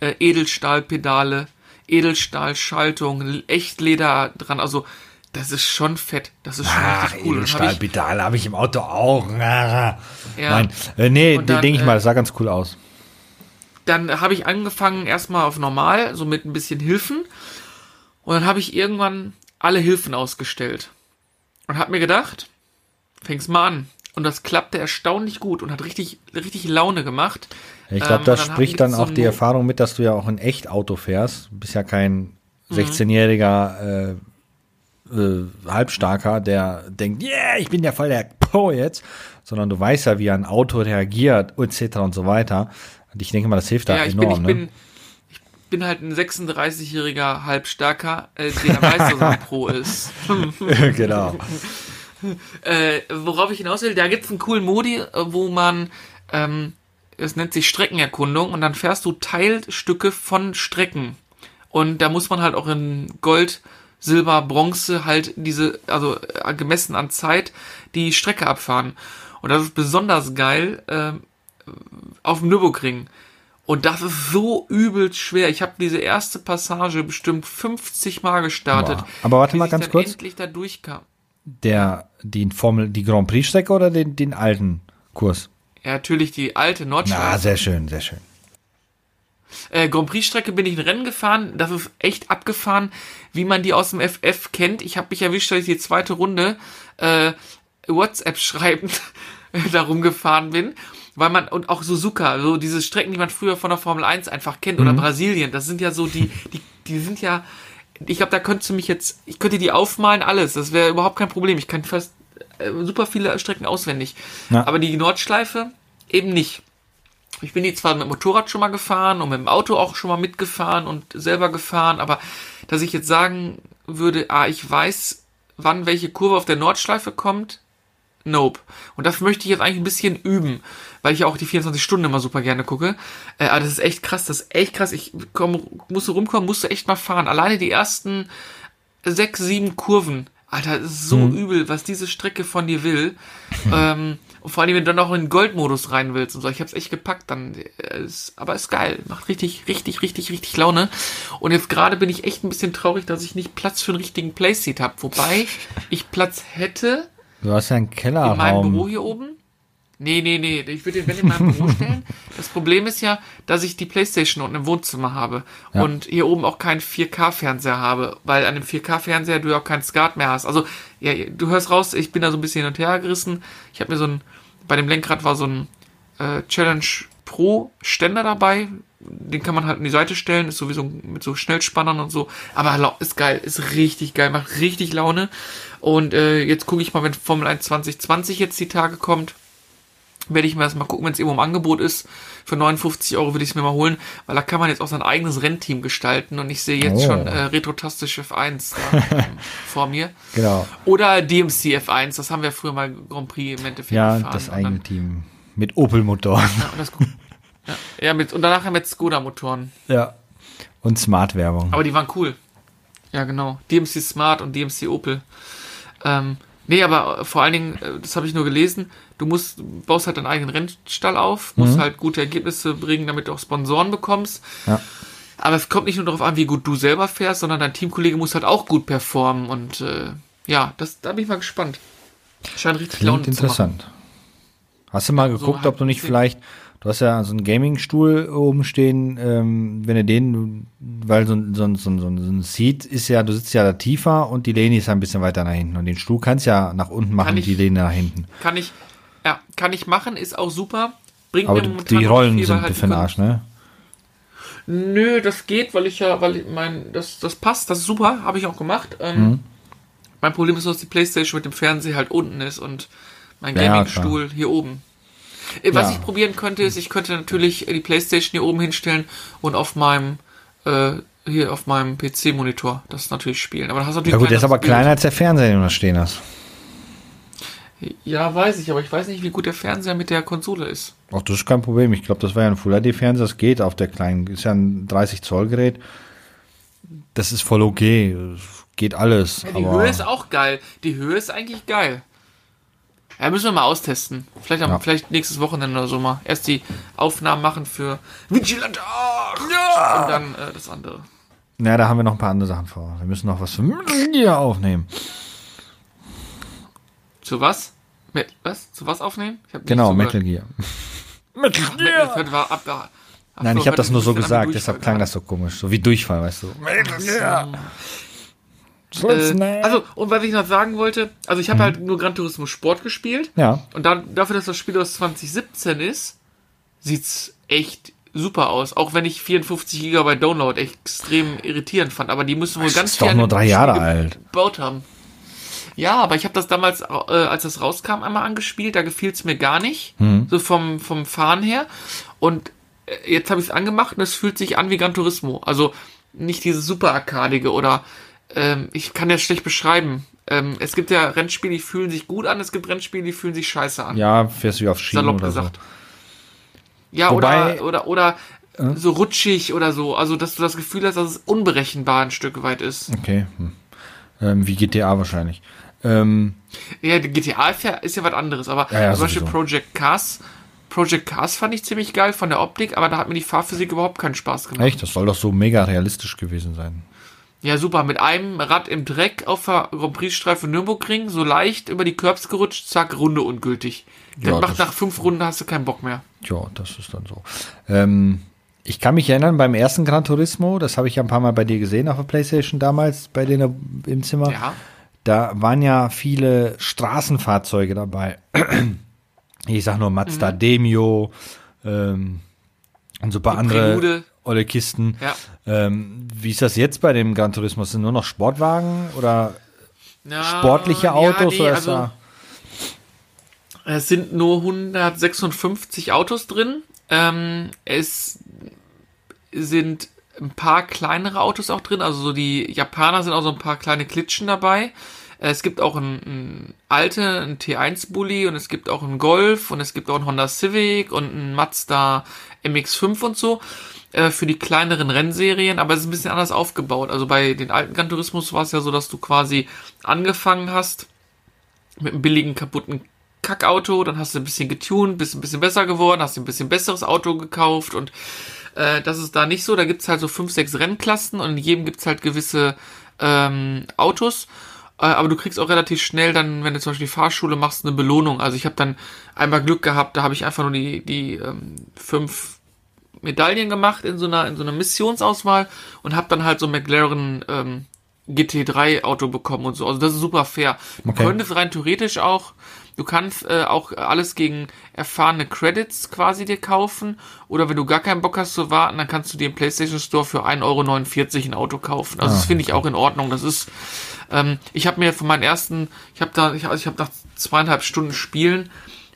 [0.00, 1.48] äh, Edelstahlpedale,
[1.88, 4.86] Edelstahlschaltung, Echtleder dran, also
[5.32, 6.30] das ist schon fett.
[6.44, 7.38] Das ist schon Ach, richtig cool.
[7.38, 9.28] Und dann hab ich, Edelstahlpedale habe ich im Auto auch.
[9.30, 9.98] Ah.
[10.36, 10.50] Ja.
[10.50, 12.76] Nein, äh, nee, denke ich äh, mal, das sah ganz cool aus.
[13.84, 17.24] dann habe ich angefangen erstmal auf normal, so mit ein bisschen Hilfen.
[18.22, 20.90] Und dann habe ich irgendwann alle Hilfen ausgestellt.
[21.68, 22.48] Und habe mir gedacht,
[23.24, 23.86] fäng's mal an.
[24.14, 27.48] Und das klappte erstaunlich gut und hat richtig, richtig Laune gemacht.
[27.90, 29.96] Ich glaube, Ähm, das dann spricht ich dann so auch ein die Erfahrung mit, dass
[29.96, 31.48] du ja auch ein echt Auto fährst.
[31.50, 32.36] Du bist ja kein
[32.70, 32.76] Mhm.
[32.76, 34.14] 16-jähriger
[35.12, 39.04] äh, äh, Halbstarker, der denkt, yeah, ich bin ja voll der Pro jetzt,
[39.42, 41.96] sondern du weißt ja, wie ein Auto reagiert, etc.
[41.98, 42.70] und so weiter.
[43.12, 44.40] Und ich denke mal, das hilft da Ja, ich bin, enorm.
[44.40, 44.54] ich ne?
[44.54, 44.68] bin,
[45.30, 50.10] ich bin halt ein 36-jähriger Halbstarker, äh, der weiß, dass er ein Pro ist.
[50.96, 51.36] genau.
[52.62, 55.90] Äh, worauf ich hinaus will, da gibt's einen coolen Modi, äh, wo man,
[56.32, 56.72] ähm,
[57.16, 61.16] es nennt sich Streckenerkundung und dann fährst du Teilstücke von Strecken.
[61.70, 63.60] Und da muss man halt auch in Gold,
[64.00, 67.52] Silber, Bronze halt diese, also äh, gemessen an Zeit,
[67.94, 68.96] die Strecke abfahren.
[69.40, 71.22] Und das ist besonders geil ähm,
[72.22, 73.08] auf dem Nürburgring.
[73.66, 75.48] Und das ist so übelst schwer.
[75.48, 78.98] Ich habe diese erste Passage bestimmt 50 Mal gestartet.
[78.98, 79.06] Boah.
[79.22, 80.12] Aber warte mal ganz kurz.
[80.12, 81.00] endlich da durchkam.
[81.44, 84.80] Der, die Formel, die Grand Prix-Strecke oder den, den alten
[85.12, 85.50] Kurs?
[85.82, 87.38] Ja, natürlich die alte Nordschleife.
[87.38, 88.20] sehr schön, sehr schön.
[89.70, 91.54] Äh, Grand Prix-Strecke bin ich ein Rennen gefahren.
[91.56, 92.90] Das ist echt abgefahren,
[93.32, 94.82] wie man die aus dem FF kennt.
[94.82, 96.56] Ich habe mich erwischt, dass ich die zweite Runde
[96.96, 97.32] äh,
[97.86, 99.00] WhatsApp schreibend
[99.72, 100.74] darum gefahren bin.
[101.16, 104.26] Weil man, und auch Suzuka, so diese Strecken, die man früher von der Formel 1
[104.26, 107.44] einfach kennt, oder Brasilien, das sind ja so die, die, die sind ja,
[108.06, 111.16] ich glaube, da könntest du mich jetzt, ich könnte die aufmalen, alles, das wäre überhaupt
[111.16, 111.58] kein Problem.
[111.58, 112.12] Ich kann fast
[112.58, 114.14] äh, super viele Strecken auswendig.
[114.50, 114.66] Ja.
[114.66, 115.70] Aber die Nordschleife
[116.08, 116.62] eben nicht.
[117.40, 119.96] Ich bin die zwar mit dem Motorrad schon mal gefahren und mit dem Auto auch
[119.96, 122.20] schon mal mitgefahren und selber gefahren, aber
[122.68, 125.24] dass ich jetzt sagen würde, ah, ich weiß,
[125.56, 127.60] wann welche Kurve auf der Nordschleife kommt,
[128.24, 128.60] nope.
[128.96, 130.60] Und dafür möchte ich jetzt eigentlich ein bisschen üben,
[131.02, 132.96] weil ich ja auch die 24 Stunden immer super gerne gucke.
[133.38, 134.92] Äh, aber das ist echt krass, das ist echt krass.
[134.92, 137.28] Ich komm, musste rumkommen, musste echt mal fahren.
[137.28, 138.28] Alleine die ersten
[139.04, 140.28] sechs, sieben Kurven.
[140.46, 143.16] Alter, das ist so übel, was diese Strecke von dir will.
[143.72, 146.48] ähm, und vor allem, wenn du dann auch in den Goldmodus rein willst und so.
[146.48, 147.54] Ich hab's echt gepackt dann.
[147.78, 149.00] äh, Ist, aber ist geil.
[149.08, 150.90] Macht richtig, richtig, richtig, richtig Laune.
[151.40, 154.00] Und jetzt gerade bin ich echt ein bisschen traurig, dass ich nicht Platz für einen
[154.00, 154.94] richtigen Playseat habe.
[154.98, 155.46] Wobei
[155.90, 157.08] ich Platz hätte
[157.42, 158.36] Du hast ja einen in meinem
[158.72, 158.88] Büro Kellerraum.
[158.88, 159.36] hier oben.
[159.98, 160.60] Nee, nee, nee.
[160.60, 162.04] Ich würde den Wenn in meinem Büro stellen.
[162.36, 165.44] Das Problem ist ja, dass ich die Playstation unten im Wohnzimmer habe.
[165.72, 165.82] Ja.
[165.82, 168.16] Und hier oben auch keinen 4K-Fernseher habe.
[168.24, 170.46] Weil an dem 4K-Fernseher du ja auch keinen Skat mehr hast.
[170.46, 170.66] Also,
[171.00, 173.42] ja, du hörst raus, ich bin da so ein bisschen hin und her gerissen.
[173.72, 174.20] Ich habe mir so ein,
[174.66, 175.68] bei dem Lenkrad war so ein
[176.18, 176.84] äh, Challenge
[177.24, 178.68] Pro Ständer dabei.
[179.00, 182.28] Den kann man halt in die Seite stellen, ist sowieso mit so Schnellspannern und so.
[182.54, 185.28] Aber ist geil, ist richtig geil, macht richtig Laune.
[185.84, 189.34] Und äh, jetzt gucke ich mal, wenn Formel 1 2020 jetzt die Tage kommt,
[190.30, 192.08] werde ich mir das mal gucken, wenn es irgendwo im Angebot ist.
[192.46, 194.86] Für 59 Euro würde ich es mir mal holen, weil da kann man jetzt auch
[194.88, 197.06] sein eigenes Rennteam gestalten und ich sehe jetzt Oh.
[197.06, 199.24] schon äh, Retrotastisch F1 da, ähm,
[199.66, 200.08] vor mir.
[200.34, 200.66] Genau.
[200.86, 204.32] Oder DMC F1, das haben wir früher mal Grand Prix im Endeffekt Ja, gefahren.
[204.32, 205.24] das eigene dann- Team.
[205.56, 206.48] Mit Opel-Motoren.
[206.58, 206.92] ja, und das,
[207.66, 209.70] ja, ja, mit, und danach mit Skoda-Motoren.
[209.88, 210.14] Ja.
[210.80, 211.74] Und Smart-Werbung.
[211.74, 212.34] Aber die waren cool.
[213.12, 213.60] Ja, genau.
[213.70, 215.20] DMC Smart und DMC Opel.
[216.04, 216.36] Ähm,
[216.66, 219.82] Nee, aber äh, vor allen Dingen, äh, das habe ich nur gelesen, du musst, du
[219.86, 223.90] baust halt deinen eigenen Rennstall auf, musst halt gute Ergebnisse bringen, damit du auch Sponsoren
[223.90, 224.42] bekommst.
[224.66, 224.80] Ja.
[225.36, 228.16] Aber es kommt nicht nur darauf an, wie gut du selber fährst, sondern dein Teamkollege
[228.16, 229.46] muss halt auch gut performen.
[229.46, 230.12] Und äh,
[230.46, 231.78] ja, das, da bin ich mal gespannt.
[232.56, 233.70] Scheint richtig Laune Klingt zu machen.
[233.72, 233.90] interessant.
[234.90, 236.38] Hast du mal So geguckt, halt ob du nicht vielleicht,
[236.84, 241.54] du hast ja so einen Gaming-Stuhl oben stehen, ähm, wenn du den, weil so ein,
[241.54, 244.46] so ein, so ein, so ein Seat ist ja, du sitzt ja da tiefer und
[244.46, 246.90] die Lehne ist ja ein bisschen weiter nach hinten und den Stuhl kannst ja nach
[246.90, 248.26] unten machen ich- die Lehne nach hinten.
[248.40, 248.70] Kann ich,
[249.24, 250.92] ja, kann ich machen, ist auch super.
[251.32, 253.40] Bringt Aber mir die, Rollen viel, sind halt für den Arsch, ne?
[254.66, 258.22] Nö, das geht, weil ich ja, weil ich mein, das, das passt, das ist super,
[258.22, 258.96] habe ich auch gemacht.
[259.00, 259.38] Ähm, Mhm.
[260.20, 262.88] Mein Problem ist, dass die Playstation mit dem Fernseher halt unten ist und
[263.40, 264.80] mein Ja, ja, Gaming-Stuhl hier oben.
[265.62, 265.92] Äh, Was Ja.
[265.96, 269.04] ich probieren könnte, ist, ich könnte natürlich die Playstation hier oben hinstellen
[269.40, 270.18] und auf meinem,
[270.64, 270.92] äh,
[271.26, 273.70] hier auf meinem PC-Monitor das natürlich spielen.
[273.70, 274.70] Aber dann hast du natürlich Ja gut, der ist aber Bild.
[274.72, 276.20] kleiner als der Fernseher, den du da stehen hast.
[278.04, 280.94] Ja, weiß ich, aber ich weiß nicht, wie gut der Fernseher mit der Konsole ist.
[281.12, 281.92] Ach, das ist kein Problem.
[281.92, 284.52] Ich glaube, das war ja ein Full HD-Fernseher, das geht auf der kleinen, ist ja
[284.52, 285.78] ein 30 Zoll Gerät.
[287.14, 288.40] Das ist voll okay, das
[288.76, 289.42] geht alles.
[289.42, 290.60] Ja, die Höhe ist auch geil.
[290.82, 292.02] Die Höhe ist eigentlich geil.
[293.18, 294.26] Ja, müssen wir mal austesten.
[294.42, 294.78] Vielleicht, am, Ja.
[294.78, 296.20] vielleicht nächstes Wochenende oder so mal.
[296.24, 296.62] Erst die
[296.96, 297.98] Aufnahmen machen für
[298.28, 298.80] Vigilante
[299.50, 300.02] ja!
[300.02, 301.00] und dann äh, das andere.
[301.60, 302.96] Ja, da haben wir noch ein paar andere Sachen vor.
[302.98, 304.88] Wir müssen noch was für aufnehmen.
[307.22, 307.72] Zu was?
[308.12, 308.72] Mit, was?
[308.72, 309.38] Zu was aufnehmen?
[309.48, 309.92] Ich hab nicht Genau.
[309.92, 310.44] Metal Gear.
[311.34, 312.32] Metal Gear.
[312.32, 312.90] War ab, ab,
[313.40, 315.10] Nein, ich habe das nur so gesagt, deshalb klang das.
[315.10, 315.58] das so komisch.
[315.58, 316.52] So wie Durchfall, weißt du.
[316.60, 317.48] Metal Gear.
[319.02, 322.46] Äh, also, und was ich noch sagen wollte, also ich habe halt nur Gran Turismo
[322.46, 323.30] Sport gespielt.
[323.36, 326.18] ja, Und dann, dafür, dass das Spiel aus 2017 ist,
[326.80, 328.76] sieht's echt super aus.
[328.76, 332.10] Auch wenn ich 54 GB Download extrem irritierend fand.
[332.10, 334.18] Aber die müssen wohl Das ganz ist doch viel nur an dem drei Jahre alt.
[334.32, 334.84] gebaut haben.
[335.76, 338.76] Ja, aber ich habe das damals, äh, als das rauskam, einmal angespielt.
[338.76, 339.98] Da gefiel's mir gar nicht.
[340.00, 340.28] Mhm.
[340.30, 341.66] So vom, vom Fahren her.
[342.20, 342.52] Und
[342.86, 345.38] äh, jetzt habe ich es angemacht und es fühlt sich an wie Gran Turismo.
[345.44, 345.74] Also
[346.12, 347.84] nicht dieses super arkadige oder
[348.34, 350.06] ähm, ich kann das schlecht beschreiben.
[350.26, 353.34] Ähm, es gibt ja Rennspiele, die fühlen sich gut an, es gibt Rennspiele, die fühlen
[353.34, 353.96] sich scheiße an.
[353.96, 355.56] ja, fährst du auf Schienen Salopp oder gesagt.
[355.56, 355.62] so.
[356.96, 358.16] Ja, Wobei- oder, oder, oder
[358.76, 359.96] so rutschig oder so.
[359.96, 362.90] Also, dass du das Gefühl hast, dass es unberechenbar ein Stück weit ist.
[362.98, 363.26] Okay.
[363.36, 363.52] Hm.
[364.20, 365.42] Ähm, wie GTA wahrscheinlich.
[365.82, 366.34] Ähm,
[366.80, 369.38] Ja, die GTA ist ja, ist ja was anderes, aber Ja, ja, zum Beispiel sowieso.
[369.38, 370.20] Project Cars.
[370.70, 373.72] Project Cars fand ich ziemlich geil von der Optik, aber da hat mir die Fahrphysik
[373.72, 374.64] überhaupt keinen Spaß gemacht.
[374.66, 376.82] echt, das soll doch so mega realistisch gewesen sein.
[377.44, 377.84] Ja, super.
[377.84, 382.28] Mit einem Rad im Dreck auf der Grand Prix-Streife Nürburgring, so leicht über die Curbs
[382.30, 383.84] gerutscht, zack, Runde ungültig.
[384.16, 386.02] Das Ja, macht das- nach fünf Runden hast du keinen Bock mehr.
[386.22, 387.22] Ja, das ist dann so.
[387.68, 388.20] Ähm,
[388.62, 391.34] ich kann mich erinnern, beim ersten Gran Turismo, das habe ich ja ein paar Mal
[391.34, 394.32] bei dir gesehen auf der Playstation damals, bei denen im Zimmer.
[394.32, 394.54] Ja.
[395.04, 398.16] Da waren ja viele Straßenfahrzeuge dabei.
[399.46, 400.38] Ich sag nur Mazda Mhm.
[400.38, 401.10] Demio
[401.62, 402.20] ähm,
[403.02, 404.04] und so ein paar Die andere Prelude.
[404.24, 404.96] Olle Kisten.
[405.00, 405.14] Ja.
[405.46, 407.64] Ähm, wie ist das jetzt bei dem Gran Turismo?
[407.64, 409.34] Sind nur noch Sportwagen oder
[410.04, 411.34] Ja, sportliche Autos?
[411.34, 411.90] ja, nee, oder ist also,
[413.64, 416.62] Es sind nur 156 Autos drin.
[416.90, 418.18] Ähm, es
[419.32, 419.88] sind
[420.20, 421.82] ein paar kleinere Autos auch drin.
[421.82, 424.72] Also so die Japaner sind auch so ein paar kleine Klitschen dabei.
[425.18, 429.50] Äh, Es gibt auch einen, einen alte, einen T1-Bully und es gibt auch einen Golf
[429.50, 432.04] und es gibt auch einen Honda Civic und einen Mazda
[432.44, 433.40] MX-5 und so
[433.94, 436.90] äh, für die kleineren Rennserien, aber es ist ein bisschen anders aufgebaut.
[436.90, 439.48] Also bei den alten Gran Turismos war es ja so, dass du quasi
[439.84, 440.88] angefangen hast
[441.80, 442.80] mit einem billigen, kaputten
[443.22, 446.26] Kackauto, dann hast du ein bisschen getuned, bist ein bisschen besser geworden, hast dir ein
[446.26, 447.92] bisschen besseres Auto gekauft und
[448.56, 449.54] äh, das ist da nicht so.
[449.54, 452.56] Da gibt's halt so fünf, sechs Rennklassen und in jedem gibt's halt gewisse
[452.98, 454.26] ähm, Autos.
[454.78, 457.64] Äh, aber du kriegst auch relativ schnell dann, wenn du zum Beispiel die Fahrschule machst,
[457.64, 458.20] eine Belohnung.
[458.20, 458.76] Also ich habe dann
[459.14, 462.33] einmal Glück gehabt, da habe ich einfach nur die, die ähm, fünf
[463.04, 465.48] Medaillen gemacht in so einer, in so einer Missionsauswahl
[465.82, 467.66] und habe dann halt so McLaren ähm,
[468.08, 469.66] GT3 Auto bekommen und so.
[469.66, 470.58] Also das ist super fair.
[470.82, 471.04] Du Okay.
[471.04, 472.34] könntest rein theoretisch auch,
[472.76, 476.98] du kannst äh, auch alles gegen erfahrene Credits quasi dir kaufen.
[477.28, 479.80] Oder wenn du gar keinen Bock hast zu warten, dann kannst du dir im PlayStation
[479.80, 480.60] Store für 1,49 Euro
[481.28, 482.00] ein Auto kaufen.
[482.00, 483.08] Also das finde ich auch in Ordnung.
[483.08, 483.48] Das ist,
[484.10, 486.90] ähm, ich habe mir von meinen ersten, ich habe da, ich, also ich habe nach
[487.16, 488.50] zweieinhalb Stunden Spielen,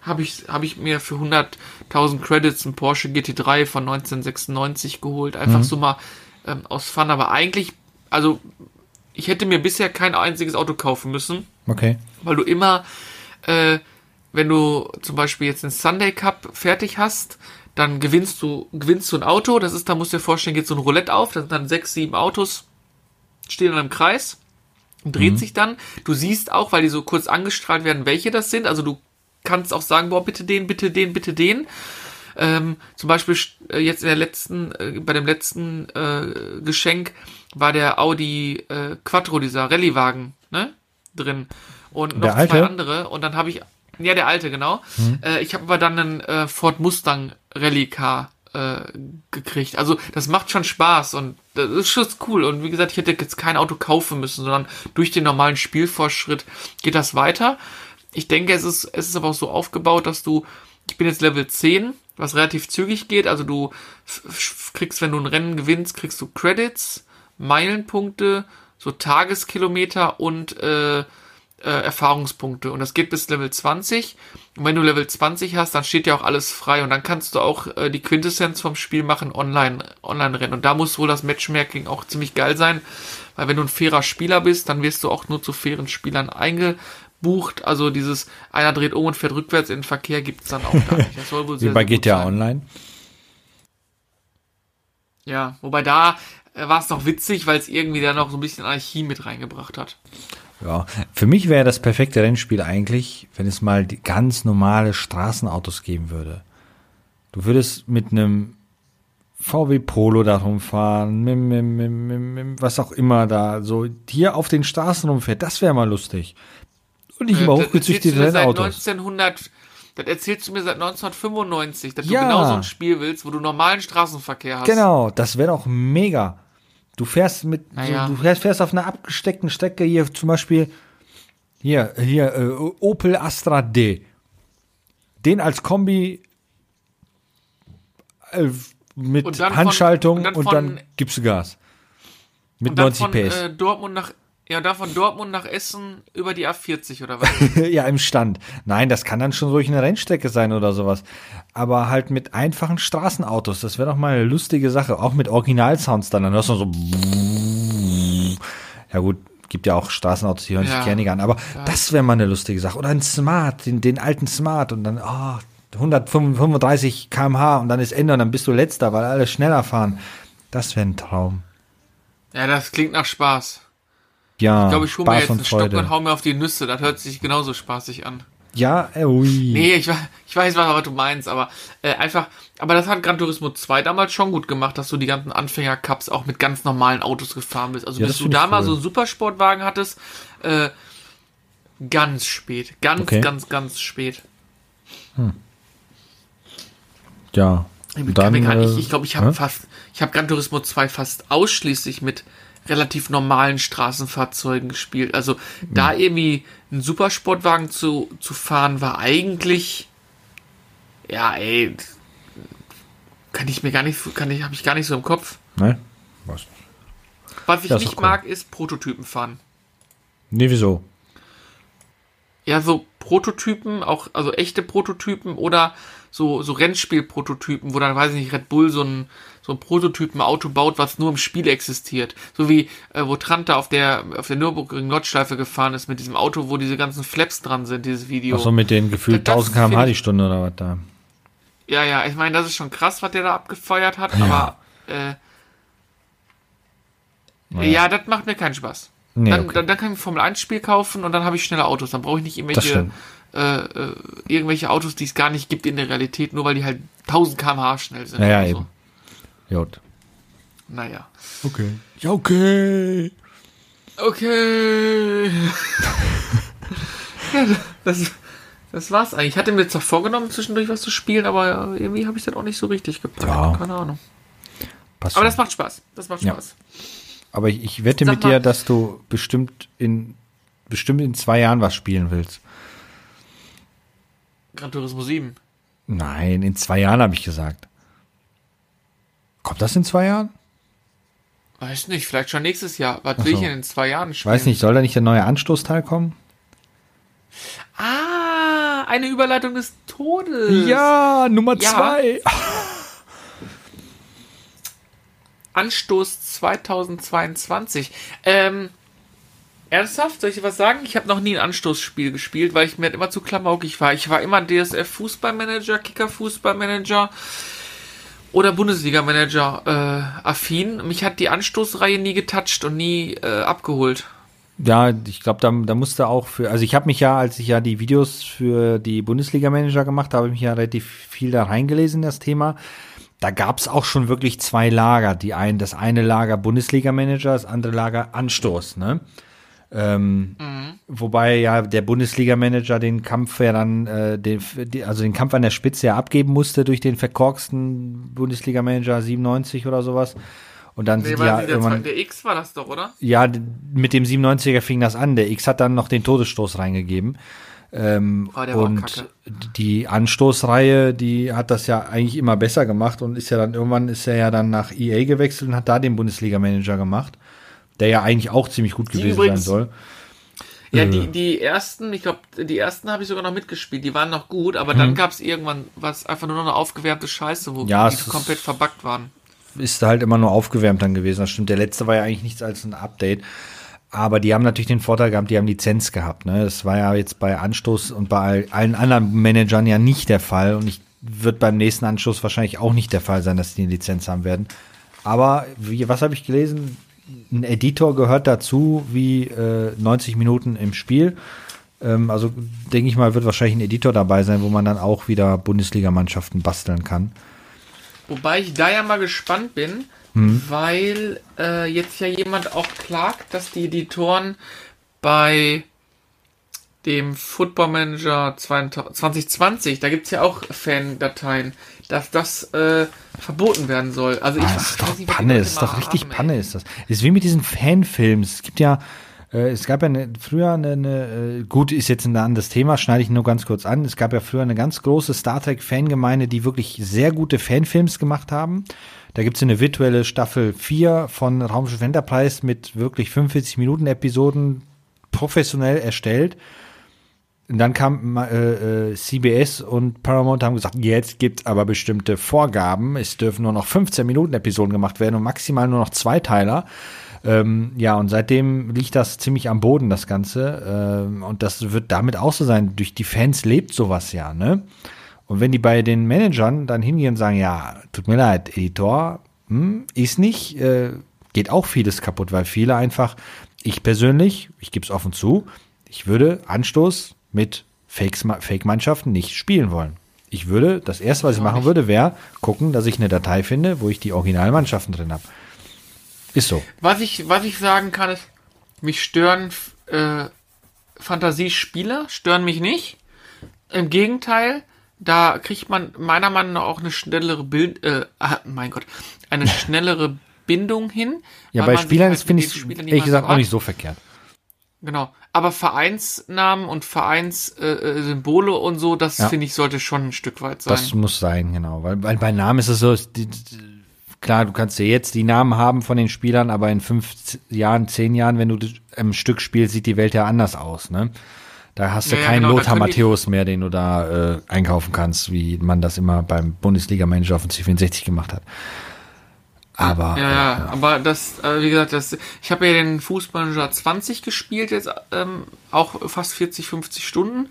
[0.09, 5.37] habe ich, habe ich mir für 100.000 Credits einen Porsche GT3 von 1996 geholt.
[5.37, 5.99] Einfach so mal
[6.47, 7.11] ähm, aus Fun.
[7.11, 7.73] Aber eigentlich,
[8.11, 8.41] also
[9.13, 11.99] ich hätte mir bisher kein einziges Auto kaufen müssen, okay.
[12.23, 12.85] weil du immer,
[13.43, 13.79] äh,
[14.33, 17.39] wenn du zum Beispiel jetzt den Sunday Cup fertig hast,
[17.75, 19.59] dann gewinnst du, gewinnst du ein Auto.
[19.59, 21.33] Das ist, da musst du dir vorstellen, geht so ein Roulette auf.
[21.33, 22.67] Da sind dann sechs, sieben Autos,
[23.49, 24.39] stehen dann im Kreis.
[25.05, 25.77] und dreht sich dann.
[26.05, 28.67] Du siehst auch, weil die so kurz angestrahlt werden, welche das sind.
[28.67, 28.99] Also du
[29.45, 31.66] kannst auch sagen, boah, bitte den, bitte den, bitte den.
[32.36, 33.36] Ähm, zum Beispiel
[33.70, 37.12] äh, jetzt in der letzten, äh, bei dem letzten äh, Geschenk
[37.55, 40.72] war der Audi äh, Quattro, dieser Rallye-Wagen, ne?
[41.16, 41.49] Drin.
[41.91, 42.66] Und noch Der zwei alte?
[42.66, 43.09] andere.
[43.09, 43.61] Und dann habe ich,
[43.99, 44.82] ja, der alte, genau.
[45.24, 48.80] Äh, ich habe aber dann einen äh, Ford Mustang Rallye Car äh,
[49.30, 49.76] gekriegt.
[49.76, 52.45] Also das macht schon Spaß und das ist schon cool.
[52.45, 56.45] Und wie gesagt, ich hätte jetzt kein Auto kaufen müssen, sondern durch den normalen Spielfortschritt
[56.82, 57.59] geht das weiter.
[58.13, 60.47] Ich denke, es ist, es ist aber auch so aufgebaut, dass du,
[60.89, 63.27] ich bin jetzt Level 10, was relativ zügig geht.
[63.27, 63.71] Also du
[64.73, 67.05] kriegst, wenn du ein Rennen gewinnst, kriegst du Credits,
[67.37, 68.45] Meilenpunkte,
[68.79, 71.05] so Tageskilometer und äh, äh,
[71.71, 72.71] Erfahrungspunkte.
[72.71, 74.17] Und das geht bis Level 20.
[74.57, 76.83] Und wenn du Level 20 hast, dann steht ja auch alles frei.
[76.85, 80.53] Und dann kannst du auch äh, die Quintessenz vom Spiel machen, online, online rennen.
[80.53, 82.81] Und da muss wohl das Matchmaking auch ziemlich geil sein.
[83.35, 86.31] Weil wenn du ein fairer Spieler bist, dann wirst du auch nur zu fairen Spielern
[87.23, 87.64] eingebucht.
[87.64, 90.97] Also dieses, einer dreht um und fährt rückwärts in den Verkehr, gibt's dann auch da
[90.97, 91.16] nicht.
[91.16, 92.27] Das soll wohl Wie sehr, bei sehr GTA sein.
[92.27, 92.62] Online.
[95.25, 96.16] Ja, wobei da
[96.55, 99.27] äh, war es noch witzig, weil es irgendwie da noch so ein bisschen Anarchie mit
[99.27, 99.97] reingebracht hat.
[100.61, 105.83] Ja, für mich wäre das perfekte Rennspiel eigentlich, wenn es mal die ganz normale Straßenautos
[105.83, 106.43] geben würde.
[107.31, 108.55] Du würdest mit einem
[109.39, 114.49] VW Polo da rumfahren, mit, mit, mit, mit, was auch immer da, so hier auf
[114.49, 116.35] den Straßen rumfährt, das wäre mal lustig.
[117.19, 118.87] Und nicht immer Äh, das du mir seit Rennautos.
[118.89, 119.51] 1900,
[119.97, 122.21] das erzählst du mir seit 1995, dass Ja.
[122.23, 124.66] du genau so ein Spiel willst, wo du normalen Straßenverkehr hast.
[124.66, 126.39] Genau, das wäre doch mega.
[126.97, 128.07] Du fährst mit, Naja.
[128.09, 130.71] du fährst, fährst auf einer abgesteckten Strecke hier zum Beispiel
[131.61, 132.49] hier hier äh,
[132.81, 134.05] Opel Astra D.
[135.25, 136.23] Den als Kombi
[138.33, 138.49] äh,
[138.95, 141.57] mit Und dann von- Handschaltung und dann und dann, von- gibst du Gas.
[142.61, 143.37] Mit Und dann 90 von PS.
[143.43, 144.12] äh, Dortmund nach
[144.49, 147.29] ja, da von Dortmund nach Essen über die A40 oder was?
[147.71, 148.39] ja, im Stand.
[148.65, 151.03] Nein, das kann dann schon durch eine Rennstrecke sein oder sowas.
[151.55, 153.61] Aber halt mit einfachen Straßenautos.
[153.61, 154.99] Das wäre doch mal eine lustige Sache.
[154.99, 156.23] Auch mit Originalsounds dann.
[156.23, 156.71] Dann hörst du so.
[158.91, 159.19] Ja gut,
[159.51, 160.83] gibt ja auch Straßenautos, die hören sich Ja.
[160.83, 161.21] kernig an.
[161.21, 161.37] Aber
[161.67, 162.79] das wäre mal eine lustige Sache.
[162.79, 164.73] Oder ein Smart, den, den alten Smart.
[164.73, 165.39] Und dann, oh,
[165.75, 169.99] 135 kmh und dann ist Ende und dann bist du letzter, weil alle schneller fahren.
[170.51, 171.43] Das wäre ein Traum.
[172.33, 173.61] ja, das klingt nach Spaß.
[174.41, 175.78] Ja, Ich glaube, ich hole mir jetzt einen Stock Freude.
[175.78, 176.66] und hau mir auf die Nüsse.
[176.66, 178.22] Das hört sich genauso spaßig an.
[178.55, 179.28] Ja, äh, ui.
[179.53, 179.89] Nee, ich,
[180.26, 181.49] ich weiß, was, was du meinst, aber
[181.82, 182.28] äh, einfach,
[182.59, 186.09] aber das hat Gran Turismo 2 damals schon gut gemacht, dass du die ganzen Anfänger-Cups
[186.09, 187.86] auch mit ganz normalen Autos gefahren bist.
[187.86, 188.66] Also Ja, bis du da mal cool.
[188.66, 189.99] so einen Supersportwagen hattest,
[190.43, 190.70] äh,
[191.91, 192.74] ganz spät.
[192.80, 193.20] Ganz, Okay.
[193.20, 194.22] ganz, ganz spät.
[197.34, 197.66] Ja.
[197.91, 199.32] Ich glaube, dann, ich, äh, ich, glaub, ich habe hä?
[199.32, 199.62] fast,
[199.95, 202.24] ich habe Gran Turismo 2 fast ausschließlich mit
[202.69, 205.14] relativ normalen Straßenfahrzeugen gespielt.
[205.14, 205.37] Also
[205.71, 206.01] da Hm.
[206.01, 209.89] irgendwie einen Supersportwagen zu, zu fahren, war eigentlich,
[211.09, 211.77] ja, ey,
[213.33, 215.39] kann ich mir gar nicht, kann ich, habe ich gar nicht so im Kopf.
[215.57, 215.79] Ne?
[216.27, 216.47] Was?
[217.47, 218.03] Was ich nicht cool.
[218.03, 219.41] mag, ist Prototypen fahren.
[220.31, 220.83] Nee, wieso?
[222.45, 225.75] Ja, so Prototypen, auch, also echte Prototypen oder
[226.11, 229.09] so, so Rennspiel-Prototypen, wo dann, weiß ich nicht, Red Bull so ein,
[229.49, 232.15] so ein Prototypen-Auto baut, was nur im Spiel existiert.
[232.37, 236.17] So wie, äh, wo Tranta auf der, auf der Nürburgring Nordschleife gefahren ist mit diesem
[236.17, 238.37] Auto, wo diese ganzen Flaps dran sind, dieses Video.
[238.37, 240.77] Ach so, mit den gefühlt Das 1000 km/h die Stunde oder was da.
[241.67, 245.15] Ja, ja, ich meine, das ist schon krass, was der da abgefeuert hat, aber, äh,
[247.49, 247.71] Naja.
[247.71, 248.91] ja, das macht mir keinen Spaß.
[249.15, 249.55] Nee, dann, okay.
[249.55, 251.91] dann, dann kann ich ein Formel 1 Spiel kaufen und dann habe ich schnelle Autos.
[251.91, 252.91] Dann brauche ich nicht irgendwelche,
[253.33, 253.95] äh, äh,
[254.29, 257.39] irgendwelche Autos, die es gar nicht gibt in der Realität, nur weil die halt 1000
[257.39, 258.21] km/h schnell sind.
[258.21, 258.67] Naja, oder eben.
[259.49, 259.81] Gut.
[260.69, 261.09] Naja.
[261.45, 261.71] Okay.
[262.01, 263.11] Ja, okay.
[263.97, 265.31] Okay.
[267.33, 267.47] ja,
[267.85, 268.11] das,
[268.73, 269.29] das war's eigentlich.
[269.29, 272.35] Ich hatte mir jetzt noch vorgenommen, zwischendurch was zu spielen, aber irgendwie habe ich das
[272.35, 273.27] auch nicht so richtig gepackt.
[273.27, 273.57] Ja.
[273.57, 273.99] Keine Ahnung.
[275.01, 275.31] Passt Aber schon.
[275.31, 275.83] das macht Spaß.
[275.95, 276.33] Das macht Ja.
[276.35, 276.55] Spaß.
[277.33, 280.15] Aber ich, ich wette Sag mit mal- dir, dass du bestimmt in
[280.69, 282.41] bestimmt in zwei Jahren was spielen willst.
[284.55, 285.35] Gran Turismo 7.
[285.87, 287.68] Nein, in zwei Jahren habe ich gesagt.
[289.43, 290.30] Kommt das in zwei Jahren?
[291.61, 293.01] Weiß nicht, vielleicht schon nächstes Jahr.
[293.03, 293.45] Was Ach will ich so.
[293.45, 294.34] denn in zwei Jahren Ich spielen?
[294.34, 296.14] weiß nicht, soll da nicht der neue Anstoßteil kommen?
[297.76, 300.68] Ah, eine Überleitung des Todes.
[300.68, 301.70] Ja, Nummer Ja.
[301.70, 302.20] zwei.
[305.53, 307.91] Anstoß 2022.
[308.24, 308.70] Ähm,
[309.70, 310.80] ernsthaft, soll ich dir was sagen?
[310.84, 313.93] Ich habe noch nie ein Anstoßspiel gespielt, weil ich mir immer zu klamaukig war.
[313.93, 317.11] Ich war immer DSF Fußballmanager, Kicker Fußballmanager
[318.33, 320.87] oder Bundesliga Manager äh, affin.
[320.87, 324.05] Mich hat die Anstoßreihe nie getoucht und nie äh, abgeholt.
[324.59, 327.47] Ja, ich glaube, da, da musste auch für, also ich habe mich ja, als ich
[327.47, 331.45] ja die Videos für die Bundesliga-Manager gemacht habe, habe ich mich ja relativ viel da
[331.45, 332.57] reingelesen, das Thema.
[333.20, 335.14] Da gab es auch schon wirklich zwei Lager.
[335.14, 339.01] Die ein, das eine Lager Bundesliga-Manager, das andere Lager Anstoß, ne?
[339.71, 340.79] Ähm, mhm.
[340.87, 344.41] Wobei ja der Bundesliga-Manager den Kampf ja dann, äh, den,
[344.87, 349.83] also den Kampf an der Spitze ja abgeben musste durch den verkorksten Bundesliga-Manager 97 oder
[349.83, 350.14] sowas.
[350.75, 352.93] Und dann nee, sind ja der, irgendwann, der X war das doch, oder?
[353.01, 353.31] Ja,
[353.75, 355.16] mit dem 97er fing das an.
[355.16, 357.19] Der X hat dann noch den Todesstoß reingegeben.
[357.71, 359.07] Ähm, oh, und
[359.57, 363.89] die Anstoßreihe, die hat das ja eigentlich immer besser gemacht und ist ja dann irgendwann
[363.89, 367.19] ist er ja dann nach EA gewechselt und hat da den Bundesliga-Manager gemacht,
[367.81, 369.68] der ja eigentlich auch ziemlich gut gewesen übrigens, sein soll.
[370.70, 370.91] Ja, äh.
[370.91, 374.29] die, die ersten, ich glaube, die ersten habe ich sogar noch mitgespielt, die waren noch
[374.29, 374.95] gut, aber dann mhm.
[374.95, 378.85] gab es irgendwann was einfach nur noch eine aufgewärmte Scheiße, wo ja, die komplett verbuggt
[378.85, 379.11] waren
[379.59, 381.20] ist halt immer nur aufgewärmt dann gewesen.
[381.20, 381.49] Das stimmt.
[381.49, 383.22] Der letzte war ja eigentlich nichts als ein Update.
[383.91, 386.26] Aber die haben natürlich den Vorteil gehabt, die haben Lizenz gehabt.
[386.26, 386.45] Ne?
[386.45, 390.55] Das war ja jetzt bei Anstoß und bei allen anderen Managern ja nicht der Fall.
[390.55, 393.70] Und ich wird beim nächsten Anstoß wahrscheinlich auch nicht der Fall sein, dass die eine
[393.70, 394.49] Lizenz haben werden.
[395.05, 396.76] Aber wie, was habe ich gelesen?
[397.33, 401.17] Ein Editor gehört dazu wie äh, 90 Minuten im Spiel.
[401.81, 402.33] Ähm, also
[402.73, 406.43] denke ich mal, wird wahrscheinlich ein Editor dabei sein, wo man dann auch wieder Bundesligamannschaften
[406.43, 407.13] basteln kann.
[408.09, 409.85] Wobei ich da ja mal gespannt bin,
[410.15, 410.43] hm.
[410.49, 414.37] weil äh, jetzt ja jemand auch klagt, dass die Editoren
[415.01, 415.65] bei
[416.89, 421.53] dem Football Manager 2020, da gibt es ja auch Fan-Dateien,
[421.89, 422.86] dass das äh,
[423.18, 424.18] verboten werden soll.
[424.20, 426.64] Also ich ah, das ist doch nicht, Panne, ist doch richtig haben, Panne ist das.
[426.89, 428.36] Ist wie mit diesen Fanfilms.
[428.36, 428.78] Es gibt ja
[429.34, 432.78] äh, es gab ja eine, früher eine, eine, äh, gut, ist jetzt ein anderes Thema,
[432.78, 433.84] schneide ich nur ganz kurz an.
[433.84, 438.32] Es gab ja früher eine ganz große Star Trek-Fangemeinde, die wirklich sehr gute Fanfilms gemacht
[438.32, 438.64] haben.
[439.12, 444.62] Da gibt es eine virtuelle Staffel 4 von Raumschiff Enterprise mit wirklich 45 Minuten Episoden
[445.11, 446.39] professionell erstellt.
[447.51, 452.97] Und dann kam äh, äh, CBS und Paramount haben gesagt, jetzt gibt aber bestimmte Vorgaben.
[452.97, 456.67] Es dürfen nur noch 15 Minuten Episoden gemacht werden und maximal nur noch Zweiteiler.
[457.25, 461.07] Ähm, ja, und seitdem liegt das ziemlich am Boden, das Ganze.
[461.07, 462.77] Ähm, und das wird damit auch so sein.
[462.77, 464.63] Durch die Fans lebt sowas ja, ne?
[465.27, 469.21] Und wenn die bei den Managern dann hingehen und sagen, ja, tut mir leid, Editor,
[469.49, 470.93] hm, ist nicht, äh,
[471.35, 473.17] geht auch vieles kaputt, weil viele einfach,
[473.63, 475.45] ich persönlich, ich gebe es offen zu,
[475.87, 479.97] ich würde Anstoß mit Fake-Mannschaften nicht spielen wollen.
[480.31, 483.81] Ich würde, das erste, was ich machen würde, wäre gucken, dass ich eine Datei finde,
[483.81, 485.22] wo ich die Originalmannschaften drin habe.
[486.35, 486.62] Ist so.
[486.81, 488.22] Was ich, was ich sagen kann, ist,
[488.83, 489.51] mich stören
[489.87, 490.26] äh,
[490.97, 492.99] Fantasiespieler, stören mich nicht.
[493.70, 494.62] Im Gegenteil,
[494.99, 498.85] da kriegt man meiner Meinung nach auch eine schnellere Bild, äh, ah, mein Gott,
[499.31, 501.22] eine schnellere Bindung hin.
[501.53, 503.97] Ja, bei Spielern halt finde ich ehrlich gesagt auch nicht so verkehrt.
[504.81, 505.12] Genau.
[505.33, 509.29] Aber Vereinsnamen und Vereinssymbole äh, äh und so, das ja.
[509.29, 510.72] finde ich sollte schon ein Stück weit sein.
[510.72, 511.83] Das muss sein, genau.
[511.83, 513.59] Weil, weil bei Namen ist es so, die, die,
[514.20, 517.14] klar, du kannst ja jetzt die Namen haben von den Spielern, aber in fünf
[517.51, 518.59] Jahren, zehn Jahren, wenn du
[518.97, 521.11] im Stück spielst, sieht die Welt ja anders aus, ne?
[521.74, 525.31] Da hast du ja, keinen genau, Lothar Matthäus mehr, den du da äh, einkaufen kannst,
[525.31, 528.43] wie man das immer beim Bundesliga-Manager auf dem C64 gemacht hat.
[529.79, 530.16] Aber.
[530.18, 534.22] Ja, ja, äh, aber das, äh, wie gesagt, das, ich habe ja den Fußballmanager 20
[534.22, 537.49] gespielt, jetzt ähm, auch fast 40, 50 Stunden.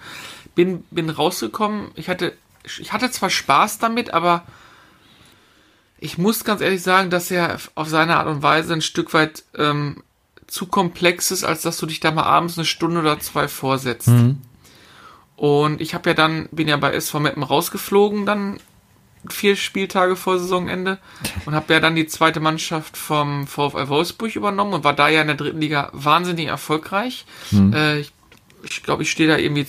[0.53, 1.91] Bin, bin rausgekommen.
[1.95, 4.43] Ich hatte, ich hatte zwar Spaß damit, aber
[5.99, 9.45] ich muss ganz ehrlich sagen, dass er auf seine Art und Weise ein Stück weit
[9.55, 10.03] ähm,
[10.47, 14.09] zu komplex ist, als dass du dich da mal abends eine Stunde oder zwei vorsetzt.
[14.09, 14.41] Mhm.
[15.37, 18.59] Und ich habe ja dann, bin ja bei SV Meppen rausgeflogen, dann
[19.29, 20.99] vier Spieltage vor Saisonende
[21.45, 25.21] und habe ja dann die zweite Mannschaft vom VfL Wolfsburg übernommen und war da ja
[25.21, 27.25] in der dritten Liga wahnsinnig erfolgreich.
[27.51, 27.73] Mhm.
[27.73, 29.65] Äh, ich glaube, ich, glaub, ich stehe da irgendwie,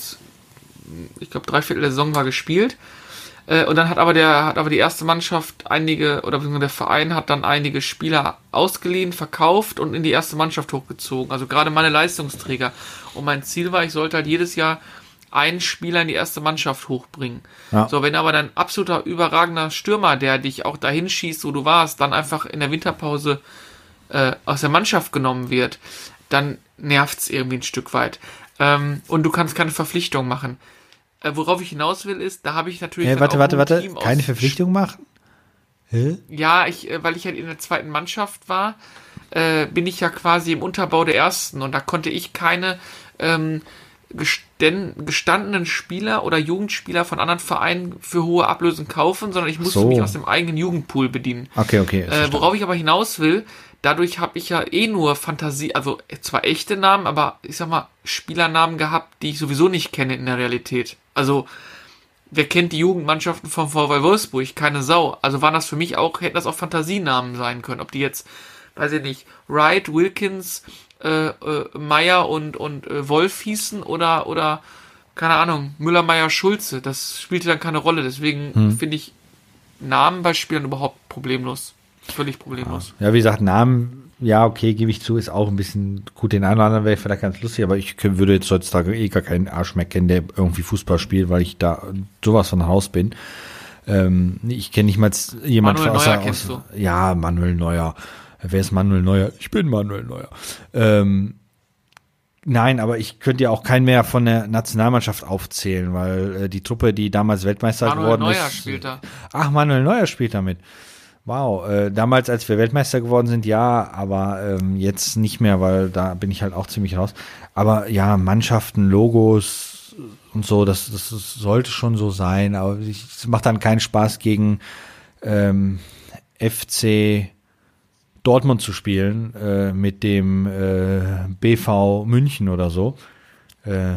[1.21, 2.77] ich glaube, drei Viertel der Saison war gespielt
[3.49, 7.15] äh, und dann hat aber der, hat aber die erste Mannschaft einige, oder der Verein
[7.15, 11.33] hat dann einige Spieler ausgeliehen, verkauft und in die erste Mannschaft hochgezogen.
[11.33, 12.73] Also gerade meine Leistungsträger.
[13.15, 14.81] Und mein Ziel war, ich sollte halt jedes Jahr
[15.31, 17.43] einen Spieler in die erste Mannschaft hochbringen.
[17.73, 17.89] Ja.
[17.89, 22.01] So, wenn aber dein absoluter überragender Stürmer, der dich auch dahin schießt, wo du warst,
[22.01, 23.41] dann einfach in der Winterpause
[24.09, 25.79] äh, aus der Mannschaft genommen wird,
[26.29, 28.19] dann nervt's irgendwie ein Stück weit.
[28.59, 30.59] Ähm, und du kannst keine Verpflichtung machen.
[31.21, 33.09] Äh, worauf ich hinaus will, ist, da habe ich natürlich.
[33.09, 33.89] Hey, warte, warte, warte.
[34.01, 35.07] Keine Verpflichtung machen?
[35.91, 36.19] Hä?
[36.29, 38.77] Ja, ich, äh, weil ich halt in der zweiten Mannschaft war,
[39.31, 42.79] äh, bin ich ja quasi im Unterbau der ersten und da konnte ich keine
[43.19, 43.63] ähm,
[44.11, 49.89] gestandenen Spieler oder Jugendspieler von anderen Vereinen für hohe Ablösen kaufen, sondern ich musste So.
[49.89, 51.49] mich aus dem eigenen Jugendpool bedienen.
[51.55, 52.03] Okay, okay.
[52.03, 53.45] Äh, worauf ich aber hinaus will,
[53.83, 57.89] dadurch habe ich ja eh nur Fantasie, also zwar echte Namen, aber ich sag mal
[58.05, 60.97] Spielernamen gehabt, die ich sowieso nicht kenne in der Realität.
[61.15, 61.47] Also
[62.31, 64.57] wer kennt die Jugendmannschaften von VW Wolfsburg?
[64.57, 65.19] Keine Sau.
[65.23, 67.81] Also waren das für mich auch, hätten das auch Fantasienamen sein können.
[67.81, 68.27] Ob die jetzt,
[68.77, 70.63] weiß ich nicht, Wright, Wilkins,
[71.03, 74.63] äh, äh, Meyer und, und äh, Wolf hießen oder, oder,
[75.15, 76.81] keine Ahnung, Müller, Meyer, Schulze.
[76.81, 78.03] Das spielte dann keine Rolle.
[78.03, 79.13] Deswegen finde ich
[79.81, 81.75] Namen bei Spielern überhaupt problemlos.
[82.03, 82.95] Völlig problemlos.
[83.01, 86.33] Ja, wie gesagt, Namen, ja, okay, gebe ich zu, ist auch ein bisschen gut.
[86.33, 89.23] Den einen oder anderen wäre vielleicht ganz lustig, aber ich würde jetzt heutzutage eh gar
[89.23, 91.83] keinen Arsch mehr kennen, der irgendwie Fußball spielt, weil ich da
[92.25, 93.15] sowas von Haus bin.
[93.87, 95.11] Ähm, ich kenne nicht mal
[95.45, 97.95] jemand Manuel Neuer kennst außer ja, Manuel Neuer.
[98.43, 99.33] Wer ist Manuel Neuer?
[99.39, 100.31] Ich bin Manuel Neuer.
[100.73, 101.35] Ähm,
[102.45, 106.63] Nein, aber ich könnte ja auch keinen mehr von der Nationalmannschaft aufzählen, weil äh, die
[106.63, 108.55] Truppe, die damals Weltmeister Manuel geworden Neuer ist.
[108.55, 109.01] spielt da.
[109.35, 110.59] Ach, Manuel Neuer spielt damit.
[111.27, 115.91] Wow, äh, damals, als wir Weltmeister geworden sind, ja, aber ähm, jetzt nicht mehr, weil
[115.91, 117.13] da bin ich halt auch ziemlich raus.
[117.55, 119.95] Aber ja, Mannschaften, Logos
[120.33, 124.61] und so, das, das sollte schon so sein, aber es macht dann keinen Spaß gegen
[125.23, 125.81] ähm,
[126.41, 127.29] FC
[128.29, 132.95] Dortmund zu spielen äh, mit dem äh, BV München oder so.
[133.65, 133.95] Äh,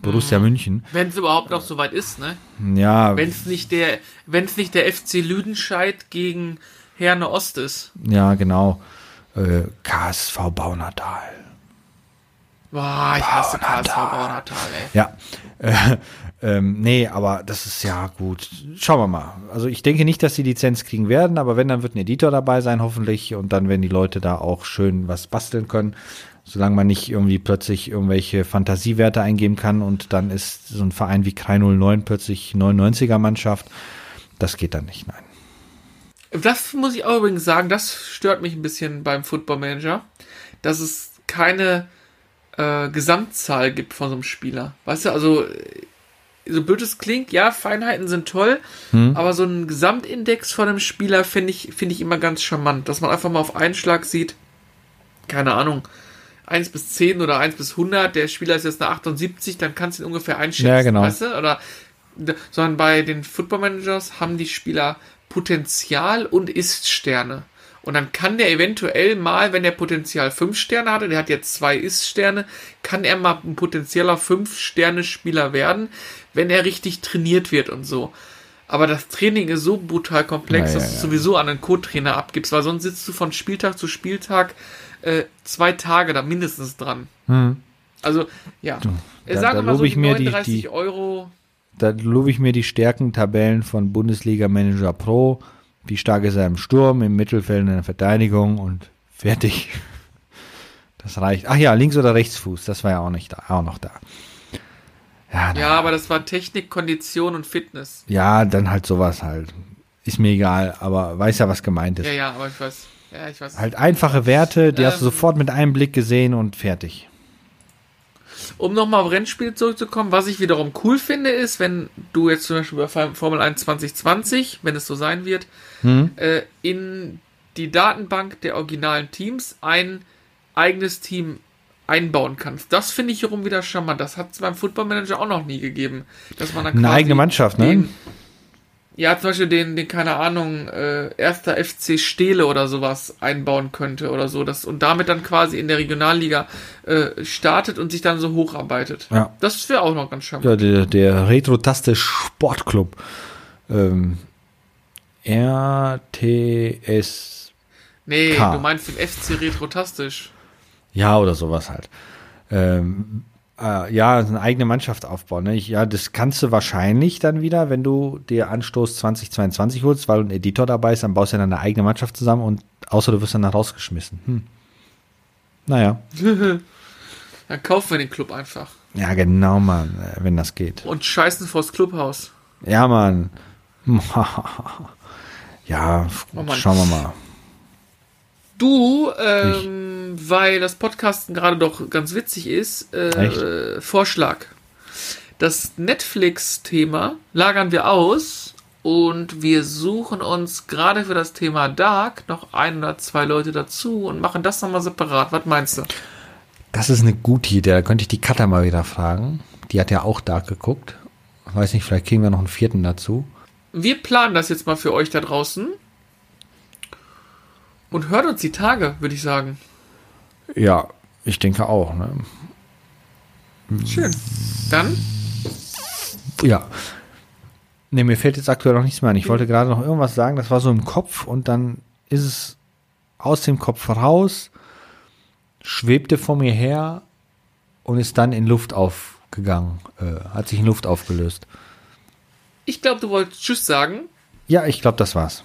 [0.00, 0.86] Borussia München.
[0.92, 2.36] Wenn es überhaupt noch so weit ist, ne?
[2.74, 6.56] Ja, Wenn es nicht der, wenn es nicht der FC Lüdenscheid gegen
[6.96, 7.92] Herne Ost ist.
[8.08, 8.80] ja, genau.
[9.36, 11.43] Äh, KSV Baunatal.
[12.74, 14.98] Boah, ich hasse Baunatal, ey.
[14.98, 15.16] Ja.
[15.60, 15.96] Äh,
[16.42, 18.50] ähm, nee, aber das ist ja gut.
[18.76, 19.36] Schauen wir mal.
[19.50, 22.32] Also ich denke nicht, dass sie Lizenz kriegen werden, aber wenn, dann wird ein Editor
[22.32, 23.34] dabei sein, hoffentlich.
[23.34, 25.94] Und dann werden die Leute da auch schön was basteln können.
[26.42, 31.24] Solange man nicht irgendwie plötzlich irgendwelche Fantasiewerte eingeben kann und dann ist so ein Verein
[31.24, 33.66] wie Krei 09 plötzlich 99er Mannschaft.
[34.40, 35.22] Das geht dann nicht, nein.
[36.32, 40.04] Das muss ich auch übrigens sagen, das stört mich ein bisschen beim Football Manager,
[40.60, 41.86] dass es keine
[42.56, 44.74] äh, Gesamtzahl gibt von so einem Spieler.
[44.84, 45.44] Weißt du, also
[46.46, 48.60] so blöd es klingt, ja, Feinheiten sind toll,
[49.14, 53.00] aber so ein Gesamtindex von einem Spieler finde ich, finde ich immer ganz charmant, dass
[53.00, 54.34] man einfach mal auf einen Schlag sieht,
[55.26, 55.88] keine Ahnung,
[56.46, 59.98] 1 bis 10 oder 1 bis 100, der Spieler ist jetzt eine 78, dann kannst
[59.98, 61.00] du ihn ungefähr einschätzen, Ja, genau.
[61.00, 61.38] weißt du?
[61.38, 61.58] Oder,
[62.50, 64.96] sondern bei den Football Managers haben die Spieler
[65.30, 67.44] Potenzial und Ist-Sterne.
[67.84, 71.52] Und dann kann der eventuell mal, wenn der Potenzial 5 Sterne hatte, der hat jetzt
[71.54, 72.46] zwei Ist-Sterne,
[72.82, 75.88] kann er mal ein potenzieller 5-Sterne-Spieler werden,
[76.32, 78.12] wenn er richtig trainiert wird und so.
[78.66, 81.00] Aber das Training ist so brutal komplex, Ja, ja, dass du ja.
[81.02, 84.54] sowieso an einen Co-Trainer abgibst, weil sonst sitzt du von Spieltag zu Spieltag
[85.02, 87.06] äh, zwei Tage da mindestens dran.
[88.00, 88.26] Also,
[88.62, 88.80] ja.
[89.26, 91.30] Da- Sagen wir mal so ich mir die- 39 die- Euro.
[91.78, 95.42] Da lobe ich mir die Stärkentabellen von Bundesliga Manager Pro.
[95.86, 99.68] Wie stark ist er im Sturm, im Mittelfeld, in der Verteidigung und fertig.
[100.98, 101.46] Das reicht.
[101.48, 103.90] Ach ja, links oder Rechtsfuß, das war ja auch nicht da, auch noch da.
[105.32, 108.04] Ja, Ja, aber das war Technik, Kondition und Fitness.
[108.08, 109.52] ja, dann halt sowas halt.
[110.04, 112.06] Ist mir egal, aber weiß ja, was gemeint ist.
[112.06, 112.86] Ja, ja, aber ich weiß.
[113.12, 113.58] Ja, ich weiß.
[113.58, 115.10] Halt einfache Werte, die hast du Ähm.
[115.10, 117.08] sofort mit einem Blick gesehen und fertig.
[118.58, 122.56] Um nochmal auf Rennspiel zurückzukommen, was ich wiederum cool finde, ist, wenn du jetzt zum
[122.58, 125.46] Beispiel bei Formel 1 2020, wenn es so sein wird,
[126.16, 127.20] äh, in
[127.56, 130.02] die Datenbank der originalen Teams ein
[130.54, 131.40] eigenes Team
[131.86, 132.72] einbauen kannst.
[132.72, 134.00] Das finde ich wiederum wieder charmant.
[134.00, 136.04] Das hat es beim Football Manager auch noch nie gegeben.
[136.38, 137.88] Dass man dann Eine eigene Mannschaft, ne?
[138.96, 144.12] Ja, zum Beispiel den, den, keine Ahnung, äh, erster FC Steele oder sowas einbauen könnte
[144.12, 144.44] oder so.
[144.44, 146.46] Das, und damit dann quasi in der Regionalliga
[146.84, 149.08] äh, startet und sich dann so hocharbeitet.
[149.10, 149.34] Ja.
[149.40, 150.44] Das wäre auch noch ganz charmant.
[150.44, 152.94] Ja, der, der Retro-Taste Sportclub.
[153.68, 154.18] Ähm,
[155.24, 157.34] RTS.
[158.06, 158.52] Nee, K.
[158.52, 160.30] du meinst den FC Retrotastisch.
[160.92, 161.88] Ja, oder sowas halt.
[162.50, 163.24] Ähm,
[163.64, 165.44] äh, ja, eine eigene Mannschaft aufbauen.
[165.44, 165.54] Ne?
[165.54, 170.20] Ich, ja, das kannst du wahrscheinlich dann wieder, wenn du dir Anstoß 2022 holst, weil
[170.20, 173.20] ein Editor dabei ist, dann baust du ja deine eigene Mannschaft zusammen und außer du
[173.20, 174.20] wirst dann rausgeschmissen.
[174.26, 174.42] Hm.
[175.66, 175.98] Naja.
[177.46, 178.70] Dann kaufen wir den Club einfach.
[178.94, 180.84] Ja, genau, Mann, äh, wenn das geht.
[180.86, 182.30] Und scheißen vors Clubhaus.
[182.64, 183.28] Ja, Mann.
[185.66, 186.56] ja, Oh Mann.
[186.56, 187.12] schauen wir mal.
[188.56, 189.83] Du, ähm,
[190.28, 194.46] weil das Podcasten gerade doch ganz witzig ist, äh, Vorschlag.
[195.38, 202.52] Das Netflix-Thema lagern wir aus und wir suchen uns gerade für das Thema Dark noch
[202.52, 205.32] ein oder zwei Leute dazu und machen das nochmal separat.
[205.32, 205.82] Was meinst du?
[206.72, 207.70] Das ist eine gute Idee.
[207.70, 209.40] Da könnte ich die Cutter mal wieder fragen.
[209.70, 210.96] Die hat ja auch Dark geguckt.
[211.52, 213.24] Weiß nicht, vielleicht kriegen wir noch einen vierten dazu.
[213.72, 215.68] Wir planen das jetzt mal für euch da draußen.
[217.90, 219.58] Und hört uns die Tage, würde ich sagen.
[220.54, 220.88] Ja,
[221.24, 221.94] ich denke auch.
[221.94, 222.10] Ne?
[223.86, 224.14] Schön.
[224.70, 224.96] Dann?
[226.42, 226.66] Ja.
[227.90, 229.16] Ne, mir fällt jetzt aktuell noch nichts mehr ein.
[229.16, 231.78] Ich wollte gerade noch irgendwas sagen, das war so im Kopf und dann
[232.08, 232.56] ist es
[233.18, 234.50] aus dem Kopf raus,
[235.62, 237.02] schwebte vor mir her
[237.84, 241.46] und ist dann in Luft aufgegangen, äh, hat sich in Luft aufgelöst.
[242.66, 244.00] Ich glaube, du wolltest Tschüss sagen.
[244.48, 245.44] Ja, ich glaube, das war's.